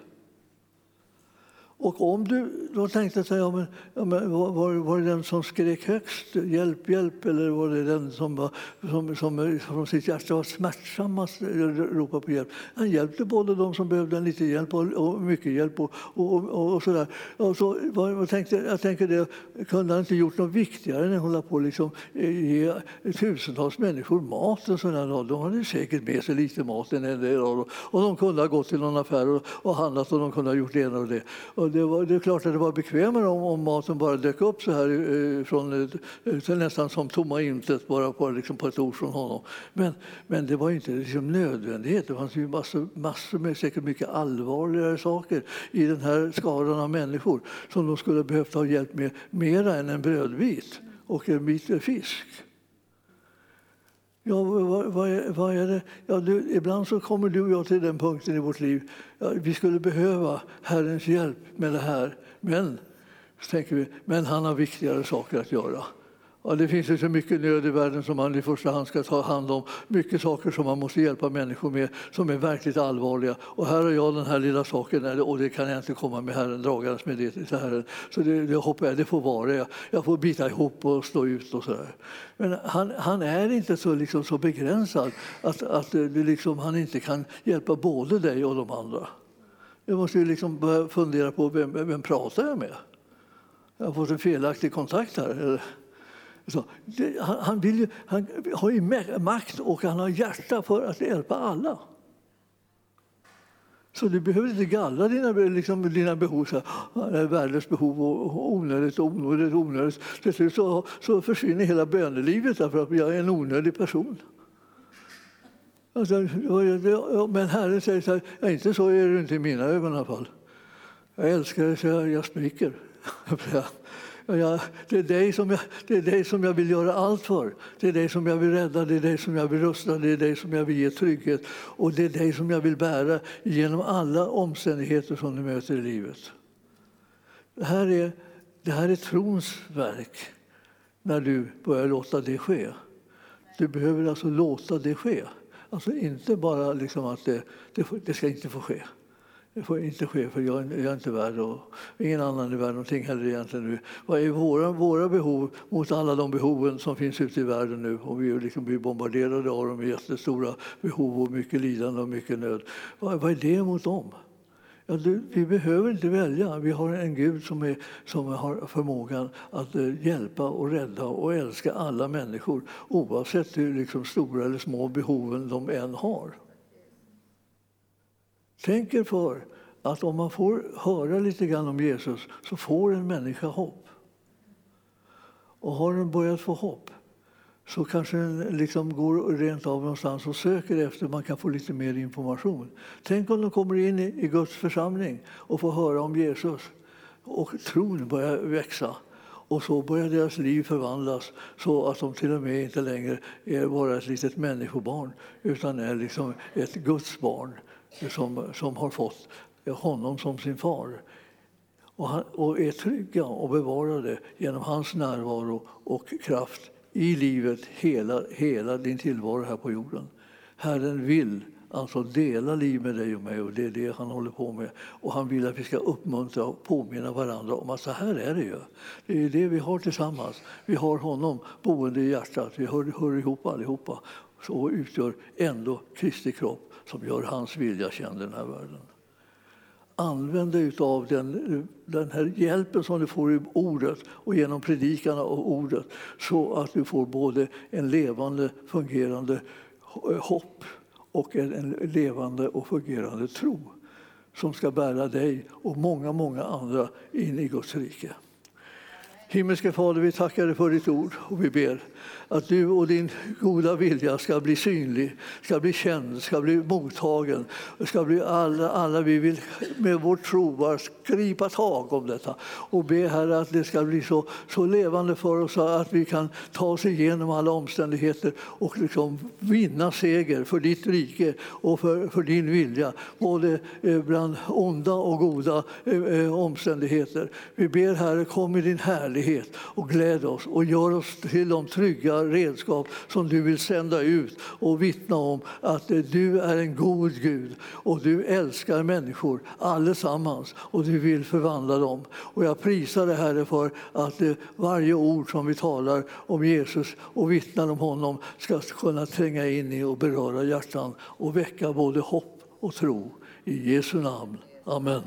Och 1.84 2.14
om 2.14 2.28
du 2.28 2.70
då 2.74 2.88
tänkte 2.88 3.24
sig, 3.24 3.38
ja, 3.38 3.52
men, 3.52 3.66
ja, 3.94 4.06
men 4.06 4.32
var, 4.32 4.74
var 4.74 5.00
det 5.00 5.06
den 5.06 5.24
som 5.24 5.44
skrek 5.44 5.88
högst, 5.88 6.36
hjälp, 6.36 6.90
hjälp, 6.90 7.26
eller 7.26 7.50
var 7.50 7.70
det 7.70 7.84
den 7.84 8.12
som, 8.12 8.36
var, 8.36 8.50
som, 8.90 9.16
som 9.16 9.60
från 9.60 9.88
sitt 9.88 10.08
hjärta 10.08 10.36
var 10.36 10.44
smärtsammast 10.44 11.42
eh, 11.42 11.48
ropade 11.48 12.26
på 12.26 12.32
hjälp? 12.32 12.50
Han 12.76 12.92
hjälpte 12.92 13.26
både 13.26 13.56
de 13.56 13.74
som 13.74 13.90
behövde 13.90 14.20
lite 14.20 14.46
hjälp 14.46 14.74
och, 14.74 14.94
och 14.94 15.22
mycket 15.22 15.54
hjälp. 15.54 15.80
Och, 15.80 15.92
och, 15.96 16.50
och, 16.50 16.74
och 16.74 16.84
sådär. 16.84 17.08
Och 17.38 17.58
så, 17.58 17.78
jag, 17.96 18.30
tänkte, 18.30 18.56
jag 18.56 18.82
tänker 18.82 19.08
det, 19.08 19.28
kunde 19.66 19.94
han 19.94 20.00
inte 20.00 20.16
gjort 20.16 20.38
något 20.38 20.52
viktigare 20.52 21.06
än 21.06 21.14
att 21.14 21.22
hålla 21.22 21.42
på 21.42 21.56
och 21.56 21.62
liksom, 21.62 21.92
eh, 22.14 22.52
ge 22.52 22.74
tusentals 23.20 23.78
människor 23.78 24.22
mat 24.22 24.68
en 24.68 24.78
sån 24.78 24.94
här 24.94 25.08
dag? 25.08 25.28
De 25.28 25.42
hade 25.42 25.66
säkert 25.66 26.04
med 26.04 26.24
sig 26.24 26.36
lite 26.36 26.64
mat 26.64 26.94
en 26.94 27.22
del 27.22 27.40
och, 27.40 27.70
och 27.72 28.02
de 28.02 28.16
kunde 28.16 28.42
ha 28.42 28.48
gått 28.48 28.68
till 28.68 28.80
någon 28.80 28.98
affär 28.98 29.28
och, 29.28 29.44
och 29.48 29.76
handlat 29.76 30.12
och 30.12 30.20
de 30.20 30.32
kunde 30.32 30.52
ha 30.52 30.56
gjort 30.56 30.74
det 30.74 30.80
ena 30.80 30.98
och 30.98 31.08
det. 31.08 31.24
Och 31.56 31.73
det, 31.74 31.86
var, 31.86 32.06
det 32.06 32.16
är 32.16 32.20
klart 32.20 32.46
att 32.46 32.54
det 32.54 32.58
var 32.58 32.72
bekvämare 32.72 33.28
om, 33.28 33.44
om 33.44 33.64
maten 33.64 33.98
bara 33.98 34.18
dök 34.18 34.42
upp 34.42 34.62
så 34.62 34.72
här 34.72 34.90
eh, 34.90 35.44
från, 35.44 35.90
eh, 36.24 36.58
nästan 36.58 36.90
som 36.90 37.10
tomma 37.10 37.42
intet 37.42 37.88
bara 37.88 38.12
på, 38.12 38.30
liksom 38.30 38.58
på 38.58 38.68
ett 38.68 38.80
ord 38.80 38.96
från 38.96 39.12
honom. 39.12 39.42
Men, 39.74 39.94
men 40.28 40.46
det 40.46 40.56
var 40.56 40.72
inte 40.72 40.92
liksom 40.92 41.32
nödvändighet. 41.32 42.08
Det 42.08 42.16
fanns 42.16 42.36
ju 42.36 42.48
massor, 42.48 42.88
massor 42.94 43.40
med 43.40 43.58
säkert 43.58 43.84
mycket 43.84 44.10
allvarligare 44.10 44.98
saker 44.98 45.44
i 45.72 45.86
den 45.86 46.02
här 46.02 46.32
skaran 46.36 46.80
av 46.80 46.90
människor 46.90 47.42
som 47.70 47.88
de 47.88 47.98
skulle 47.98 48.24
behövt 48.24 48.54
ha 48.54 48.66
hjälp 48.66 48.94
med 48.94 49.12
mera 49.30 49.76
än 49.76 49.90
en 49.90 50.02
brödbit 50.02 50.82
och 51.08 51.30
en 51.30 51.46
bit 51.46 51.84
fisk. 51.84 52.26
Ja, 54.24 54.44
vad, 54.44 54.86
vad, 54.94 55.10
är, 55.10 55.30
vad 55.30 55.58
är 55.58 55.68
det? 55.68 55.82
Ja, 56.06 56.20
du, 56.20 56.56
ibland 56.56 56.88
så 56.88 57.00
kommer 57.00 57.30
du 57.30 57.42
och 57.42 57.52
jag 57.52 57.68
till 57.68 57.82
den 57.82 57.98
punkten 57.98 58.36
i 58.36 58.40
vårt 58.40 58.60
liv. 58.60 58.92
Ja, 59.20 59.32
vi 59.36 59.54
skulle 59.54 59.80
behöva 59.80 60.42
Herrens 60.62 61.08
hjälp 61.08 61.38
med 61.56 61.74
det 61.74 61.80
här. 61.80 62.16
Men, 62.40 62.80
så 63.42 63.52
tänker 63.52 63.76
vi, 63.76 63.86
men 64.06 64.26
han 64.26 64.46
har 64.46 64.56
viktigare 64.56 65.04
saker 65.04 65.40
att 65.40 65.52
göra. 65.52 65.84
Ja, 66.46 66.56
det 66.56 66.68
finns 66.68 66.90
ju 66.90 66.98
så 66.98 67.10
mycket 67.10 67.42
nöd 67.42 67.66
i 67.66 67.70
världen 67.70 68.04
som 68.04 68.18
man 68.18 68.36
i 68.36 68.42
första 68.42 68.72
hand 68.72 68.88
ska 68.88 69.04
ta 69.04 69.22
hand 69.22 69.52
om. 69.52 69.64
Mycket 69.88 70.22
saker 70.22 70.52
som 70.52 70.66
man 70.66 70.80
måste 70.80 71.02
hjälpa 71.02 71.30
människor 71.30 71.72
med 71.72 71.90
som 72.12 72.30
är 72.30 72.38
verkligt 72.38 72.78
allvarliga. 72.78 73.36
Och 73.42 73.68
här 73.68 73.82
har 73.82 73.90
jag 73.90 74.16
den 74.16 74.26
här 74.26 74.40
lilla 74.40 74.64
saken 74.64 75.22
och 75.22 75.38
det 75.38 75.50
kan 75.50 75.70
jag 75.70 75.78
inte 75.78 75.94
komma 75.94 76.22
med 76.22 76.36
Herren 76.36 76.62
dragandes 76.62 77.06
med 77.06 77.18
det 77.18 77.32
till 77.32 77.58
Herren. 77.58 77.84
Så 78.10 78.22
det, 78.22 78.48
det 78.48 78.56
hoppas 78.56 78.88
jag, 78.88 78.98
det 78.98 79.06
får 79.06 79.22
vara. 79.22 79.54
Jag, 79.54 79.68
jag 79.90 80.06
får 80.06 80.18
bita 80.18 80.48
ihop 80.48 80.86
och 80.86 81.06
stå 81.06 81.26
ut 81.26 81.54
och 81.54 81.64
sådär. 81.64 81.96
Men 82.38 82.58
han, 82.64 82.92
han 82.98 83.22
är 83.22 83.52
inte 83.52 83.78
så, 83.78 83.96
liksom, 83.96 84.24
så 84.24 84.38
begränsad 84.38 85.12
att, 85.42 85.64
att 85.64 85.92
det, 85.92 86.24
liksom, 86.24 86.60
han 86.60 86.78
inte 86.78 87.00
kan 87.00 87.26
hjälpa 87.44 87.76
både 87.76 88.20
dig 88.20 88.46
och 88.46 88.56
de 88.56 88.72
andra. 88.72 89.08
Jag 89.86 89.98
måste 89.98 90.20
ju 90.20 90.26
liksom 90.26 90.60
börja 90.60 90.88
fundera 90.88 91.32
på 91.32 91.50
vem, 91.50 91.88
vem 91.88 92.02
pratar 92.02 92.48
jag 92.48 92.58
med? 92.58 92.74
Jag 93.78 93.86
har 93.86 93.94
fått 93.94 94.10
en 94.10 94.20
felaktig 94.20 94.74
kontakt 94.74 95.18
här. 95.18 95.30
Eller? 95.30 95.62
Så, 96.48 96.64
det, 96.86 97.22
han, 97.22 97.40
han, 97.40 97.60
vill, 97.60 97.88
han 98.06 98.28
har 98.54 98.70
ju 98.70 98.82
makt 99.20 99.60
och 99.60 99.84
han 99.84 100.00
har 100.00 100.10
hjärta 100.10 100.62
för 100.62 100.86
att 100.86 101.02
hjälpa 101.02 101.36
alla. 101.36 101.80
Så 103.94 104.08
du 104.08 104.20
behöver 104.20 104.50
inte 104.50 104.66
gallra 104.66 105.08
dina, 105.08 105.32
liksom, 105.32 105.94
dina 105.94 106.16
behov. 106.16 106.46
Så 106.46 106.56
här, 106.56 106.64
ah, 106.94 107.28
världens 107.28 107.70
behov 107.70 108.02
och 108.02 108.54
onödigt, 108.54 109.00
onödigt, 109.00 109.54
onödigt. 109.54 110.00
Till 110.24 110.34
slut 110.34 110.54
så, 110.54 110.86
så 111.00 111.22
försvinner 111.22 111.66
hela 111.66 111.86
bönelivet 111.86 112.58
därför 112.58 112.84
att 112.84 112.92
jag 112.92 113.16
är 113.16 113.20
en 113.20 113.30
onödig 113.30 113.78
person. 113.78 114.18
Alltså, 115.94 116.14
men 117.30 117.48
Herren 117.48 117.82
säger 117.82 118.02
så 118.02 118.12
här, 118.12 118.22
ja, 118.40 118.50
inte 118.50 118.74
så 118.74 118.88
är 118.88 119.08
det 119.08 119.20
inte 119.20 119.36
i 119.36 119.40
mina 119.40 119.64
ögon 119.64 119.94
i 119.94 119.96
alla 119.96 120.06
fall. 120.06 120.28
Jag 121.16 121.30
älskar 121.30 121.64
dig 121.64 121.78
så 121.78 121.88
jag, 121.88 122.10
jag 122.10 122.26
spricker. 122.26 122.74
Jag, 124.26 124.60
det, 124.90 124.98
är 124.98 125.04
dig 125.04 125.34
som 125.34 125.50
jag, 125.50 125.60
det 125.88 125.98
är 125.98 126.02
dig 126.02 126.24
som 126.24 126.44
jag 126.44 126.54
vill 126.54 126.70
göra 126.70 126.94
allt 126.94 127.22
för. 127.22 127.56
Det 127.80 127.88
är 127.88 127.94
dig 127.94 128.10
som 128.10 128.28
jag 128.28 128.38
vill 128.38 128.52
rädda, 128.52 128.86
det 128.86 128.96
är 128.96 129.00
dig 129.00 129.18
som 129.18 129.36
jag 129.36 129.48
vill 129.48 129.60
rusta, 129.60 129.98
det 129.98 130.10
är 130.10 130.18
dig 130.18 130.36
som 130.36 130.54
jag 130.54 130.66
vill 130.66 130.78
ge 130.78 130.90
trygghet 130.90 131.42
och 131.52 131.94
det 131.94 132.06
är 132.06 132.10
dig 132.10 132.34
som 132.34 132.50
jag 132.50 132.62
vill 132.62 132.78
bära 132.78 133.20
genom 133.44 133.82
alla 133.82 134.28
omständigheter 134.28 135.16
som 135.16 135.36
du 135.36 135.42
möter 135.42 135.78
i 135.78 135.82
livet. 135.82 136.32
Det 137.56 137.66
här 137.66 137.88
är, 137.88 138.12
det 138.62 138.72
här 138.72 138.90
är 138.90 138.96
trons 138.96 139.58
verk 139.68 140.18
när 141.02 141.22
du 141.22 141.48
börjar 141.64 141.88
låta 141.88 142.22
det 142.22 142.38
ske. 142.38 142.68
Du 143.58 143.68
behöver 143.68 144.06
alltså 144.06 144.28
låta 144.28 144.78
det 144.78 144.96
ske. 144.96 145.24
Alltså 145.70 145.92
inte 145.92 146.36
bara 146.36 146.74
liksom 146.74 147.06
att 147.06 147.26
det, 147.26 147.44
det, 147.76 147.86
det 148.06 148.14
ska 148.14 148.28
inte 148.28 148.50
få 148.50 148.60
ske. 148.60 148.82
Det 149.56 149.64
får 149.64 149.80
inte 149.80 150.08
ske, 150.08 150.30
för 150.30 150.42
jag, 150.42 150.66
jag 150.66 150.86
är 150.86 150.94
inte 150.94 151.12
värd 151.12 151.40
och 151.40 151.60
ingen 151.98 152.22
annan 152.22 152.54
är 152.54 152.58
värd 152.58 152.70
någonting 152.70 153.04
heller 153.04 153.26
egentligen 153.26 153.72
nu. 153.72 153.80
Vad 154.06 154.20
är 154.20 154.30
våra, 154.30 154.72
våra 154.72 155.10
behov 155.10 155.50
mot 155.70 155.92
alla 155.92 156.16
de 156.16 156.32
behoven 156.32 156.80
som 156.80 156.96
finns 156.96 157.22
ute 157.22 157.40
i 157.40 157.44
världen 157.44 157.82
nu? 157.82 158.00
Och 158.04 158.22
vi 158.22 158.40
liksom 158.40 158.66
blir 158.66 158.78
bombarderade 158.78 159.52
av 159.52 159.68
dem 159.68 159.78
med 159.78 159.88
jättestora 159.88 160.56
behov 160.82 161.22
och 161.22 161.32
mycket 161.32 161.62
lidande 161.62 162.02
och 162.02 162.10
mycket 162.10 162.40
nöd. 162.40 162.62
Vad, 163.00 163.22
vad 163.22 163.32
är 163.32 163.36
det 163.36 163.64
mot 163.64 163.84
dem? 163.84 164.12
Ja, 164.86 164.98
du, 164.98 165.22
vi 165.34 165.46
behöver 165.46 165.92
inte 165.92 166.10
välja. 166.10 166.60
Vi 166.60 166.72
har 166.72 166.94
en 166.94 167.16
Gud 167.16 167.44
som, 167.44 167.62
är, 167.62 167.78
som 168.06 168.26
har 168.26 168.68
förmågan 168.68 169.30
att 169.52 169.76
eh, 169.76 170.08
hjälpa 170.08 170.50
och 170.50 170.72
rädda 170.72 171.06
och 171.06 171.34
älska 171.34 171.74
alla 171.74 172.08
människor 172.08 172.62
oavsett 172.88 173.58
hur 173.58 173.74
liksom, 173.74 174.06
stora 174.06 174.46
eller 174.46 174.58
små 174.58 174.88
behoven 174.88 175.50
de 175.50 175.70
än 175.70 175.94
har. 175.94 176.32
Tänk 178.66 178.94
er 178.94 179.04
för 179.04 179.46
att 179.82 180.04
om 180.04 180.16
man 180.16 180.30
får 180.30 180.66
höra 180.78 181.20
lite 181.20 181.48
grann 181.48 181.68
om 181.68 181.80
Jesus 181.80 182.28
så 182.50 182.58
får 182.58 182.94
en 182.94 183.08
människa 183.08 183.48
hopp. 183.48 183.88
Och 185.60 185.74
har 185.74 185.94
den 185.94 186.12
börjat 186.12 186.42
få 186.42 186.54
hopp 186.54 186.92
så 187.68 187.86
kanske 187.86 188.18
den 188.18 188.58
liksom 188.58 188.94
går 188.94 189.38
rent 189.38 189.66
av 189.66 189.82
någonstans 189.82 190.28
och 190.28 190.36
söker 190.36 190.88
efter 190.88 191.08
man 191.08 191.24
kan 191.24 191.38
få 191.38 191.50
lite 191.50 191.74
mer 191.74 191.94
information. 191.98 192.72
Tänk 193.04 193.30
om 193.30 193.42
de 193.42 193.52
kommer 193.52 193.76
in 193.76 194.00
i 194.00 194.28
Guds 194.28 194.56
församling 194.56 195.22
och 195.28 195.60
får 195.60 195.72
höra 195.72 196.02
om 196.02 196.16
Jesus 196.16 196.62
och 197.24 197.54
tron 197.66 198.08
börjar 198.08 198.38
växa. 198.38 198.96
Och 199.48 199.64
så 199.64 199.82
börjar 199.82 200.10
deras 200.10 200.38
liv 200.38 200.64
förvandlas 200.64 201.32
så 201.58 201.88
att 201.88 202.00
de 202.00 202.14
till 202.14 202.32
och 202.32 202.42
med 202.42 202.64
inte 202.64 202.82
längre 202.82 203.20
är 203.46 203.68
bara 203.68 203.98
ett 203.98 204.08
litet 204.08 204.38
människobarn 204.38 205.14
utan 205.42 205.80
är 205.80 205.96
liksom 205.96 206.34
ett 206.54 206.74
Guds 206.74 207.20
barn 207.20 207.54
som, 208.10 208.54
som 208.54 208.78
har 208.78 208.90
fått 208.90 209.28
eh, 209.66 209.76
honom 209.76 210.18
som 210.18 210.38
sin 210.38 210.58
far 210.58 211.02
och, 211.96 212.10
han, 212.10 212.24
och 212.24 212.60
är 212.60 212.72
trygga 212.72 213.26
och 213.26 213.50
bevarade 213.50 214.20
genom 214.38 214.62
hans 214.62 214.94
närvaro 214.94 215.68
och 215.84 216.14
kraft 216.24 216.72
i 216.92 217.16
livet 217.16 217.66
hela, 217.66 218.24
hela 218.32 218.78
din 218.78 218.98
tillvaro 218.98 219.44
här 219.44 219.58
på 219.58 219.72
jorden. 219.72 220.08
Herren 220.58 221.06
vill 221.06 221.42
alltså 221.70 222.04
dela 222.04 222.56
liv 222.56 222.82
med 222.82 222.96
dig 222.96 223.16
och 223.16 223.22
mig 223.22 223.42
och 223.42 223.54
det 223.54 223.66
är 223.66 223.70
det 223.70 223.96
han 223.96 224.08
håller 224.08 224.32
på 224.32 224.52
med. 224.52 224.70
Och 224.78 225.14
han 225.14 225.28
vill 225.28 225.48
att 225.48 225.60
vi 225.60 225.64
ska 225.64 225.78
uppmuntra 225.78 226.46
och 226.46 226.64
påminna 226.64 227.12
varandra 227.12 227.56
om 227.56 227.70
att 227.70 227.80
så 227.80 227.92
här 227.92 228.16
är 228.16 228.36
det 228.36 228.44
ju. 228.44 228.60
Det 229.06 229.24
är 229.24 229.30
det 229.30 229.48
vi 229.48 229.60
har 229.60 229.80
tillsammans. 229.80 230.42
Vi 230.66 230.76
har 230.76 230.98
honom 230.98 231.40
boende 231.62 232.02
i 232.02 232.10
hjärtat. 232.10 232.54
Vi 232.56 232.66
hör, 232.66 232.94
hör 233.00 233.18
ihop 233.18 233.46
allihopa 233.46 234.00
och 234.50 234.70
utgör 234.70 235.14
ändå 235.38 235.82
Kristi 235.96 236.32
kropp 236.32 236.73
som 236.86 237.08
gör 237.08 237.24
hans 237.24 237.58
vilja 237.58 237.92
känd 237.92 238.22
i 238.22 238.24
den 238.24 238.34
här 238.34 238.46
världen. 238.46 238.82
Använd 239.96 240.52
dig 240.52 240.72
av 240.80 241.08
den, 241.08 241.68
den 241.86 242.12
här 242.12 242.34
hjälpen 242.36 242.84
som 242.84 243.00
du 243.00 243.08
får 243.08 243.34
i 243.34 243.40
ordet 243.54 244.00
och 244.08 244.36
genom 244.36 244.62
predikarna 244.62 245.24
och 245.24 245.52
ordet 245.52 245.86
så 246.20 246.54
att 246.54 246.74
du 246.74 246.84
får 246.84 247.06
både 247.06 247.48
en 247.70 247.90
levande, 247.90 248.50
fungerande 248.68 249.42
hopp 250.20 250.64
och 251.12 251.36
en 251.36 251.72
levande 251.82 252.48
och 252.48 252.68
fungerande 252.68 253.28
tro 253.28 253.60
som 254.36 254.54
ska 254.54 254.72
bära 254.72 255.08
dig 255.08 255.46
och 255.52 255.78
många, 255.78 256.12
många 256.12 256.44
andra 256.44 256.90
in 257.12 257.40
i 257.40 257.48
Guds 257.48 257.76
rike. 257.76 258.16
Himmelske 259.34 259.72
Fader, 259.72 260.02
vi 260.02 260.12
tackar 260.12 260.46
dig 260.46 260.56
för 260.56 260.70
ditt 260.70 260.88
ord 260.88 261.14
och 261.20 261.44
vi 261.44 261.50
ber 261.50 261.80
att 262.28 262.48
du 262.48 262.68
och 262.68 262.88
din 262.88 263.12
goda 263.40 263.76
vilja 263.76 264.18
ska 264.18 264.40
bli 264.40 264.56
synlig, 264.56 265.16
ska 265.42 265.60
bli 265.60 265.74
känd, 265.74 266.22
ska 266.22 266.42
bli 266.42 266.58
mottagen. 266.58 267.46
Ska 267.86 268.04
bli 268.04 268.22
alla, 268.22 268.70
alla 268.70 269.02
vi 269.02 269.20
vill 269.20 269.42
med 269.78 270.02
vår 270.02 270.16
tro 270.16 270.52
bara 270.52 270.78
gripa 271.06 271.50
tag 271.50 271.94
om 271.94 272.08
detta 272.08 272.36
och 272.44 272.86
be 272.86 273.08
Herre 273.08 273.40
att 273.40 273.50
det 273.50 273.64
ska 273.64 273.84
bli 273.84 274.02
så, 274.02 274.26
så 274.50 274.66
levande 274.66 275.16
för 275.16 275.42
oss 275.42 275.58
att 275.58 275.94
vi 275.94 276.06
kan 276.06 276.30
ta 276.52 276.66
oss 276.66 276.86
igenom 276.86 277.30
alla 277.30 277.52
omständigheter 277.52 278.32
och 278.40 278.78
liksom 278.78 279.20
vinna 279.40 279.92
seger 279.92 280.44
för 280.44 280.60
ditt 280.60 280.88
rike 280.88 281.34
och 281.42 281.80
för, 281.80 282.08
för 282.08 282.24
din 282.24 282.52
vilja, 282.52 282.94
både 283.18 283.60
eh, 283.82 284.00
bland 284.00 284.36
onda 284.48 284.94
och 284.94 285.20
goda 285.20 285.64
eh, 285.86 286.04
eh, 286.04 286.40
omständigheter. 286.40 287.30
Vi 287.56 287.70
ber 287.70 287.94
Herre, 287.94 288.26
kom 288.26 288.52
med 288.52 288.64
din 288.64 288.80
härlighet 288.80 289.23
och 289.56 289.90
gläd 289.90 290.26
oss 290.26 290.48
och 290.48 290.66
gör 290.66 290.92
oss 290.92 291.16
till 291.22 291.50
de 291.50 291.68
trygga 291.68 292.24
redskap 292.24 292.88
som 293.08 293.28
du 293.28 293.42
vill 293.42 293.60
sända 293.60 294.02
ut 294.02 294.38
och 294.42 294.82
vittna 294.82 295.16
om 295.16 295.42
att 295.62 295.92
eh, 295.92 295.98
du 295.98 296.40
är 296.40 296.58
en 296.58 296.76
god 296.76 297.22
Gud 297.22 297.56
och 297.62 298.02
du 298.02 298.26
älskar 298.26 298.84
människor 298.84 299.40
allesammans 299.60 300.56
och 300.58 300.84
du 300.84 301.00
vill 301.00 301.26
förvandla 301.26 301.78
dem. 301.78 302.02
Och 302.14 302.46
jag 302.46 302.62
prisar 302.62 303.08
dig 303.08 303.16
Herre 303.16 303.46
för 303.46 303.72
att 303.92 304.22
eh, 304.22 304.34
varje 304.56 304.94
ord 304.94 305.32
som 305.32 305.46
vi 305.46 305.56
talar 305.56 306.04
om 306.12 306.46
Jesus 306.46 306.96
och 307.00 307.32
vittnar 307.32 307.72
om 307.72 307.80
honom 307.80 308.18
ska 308.38 308.60
kunna 308.60 309.06
tränga 309.06 309.48
in 309.48 309.72
i 309.72 309.84
och 309.84 309.98
beröra 309.98 310.44
hjärtan 310.44 310.94
och 311.02 311.38
väcka 311.38 311.74
både 311.74 312.00
hopp 312.00 312.40
och 312.60 312.76
tro. 312.76 313.12
I 313.46 313.74
Jesu 313.74 313.98
namn. 313.98 314.38
Amen. 314.66 315.02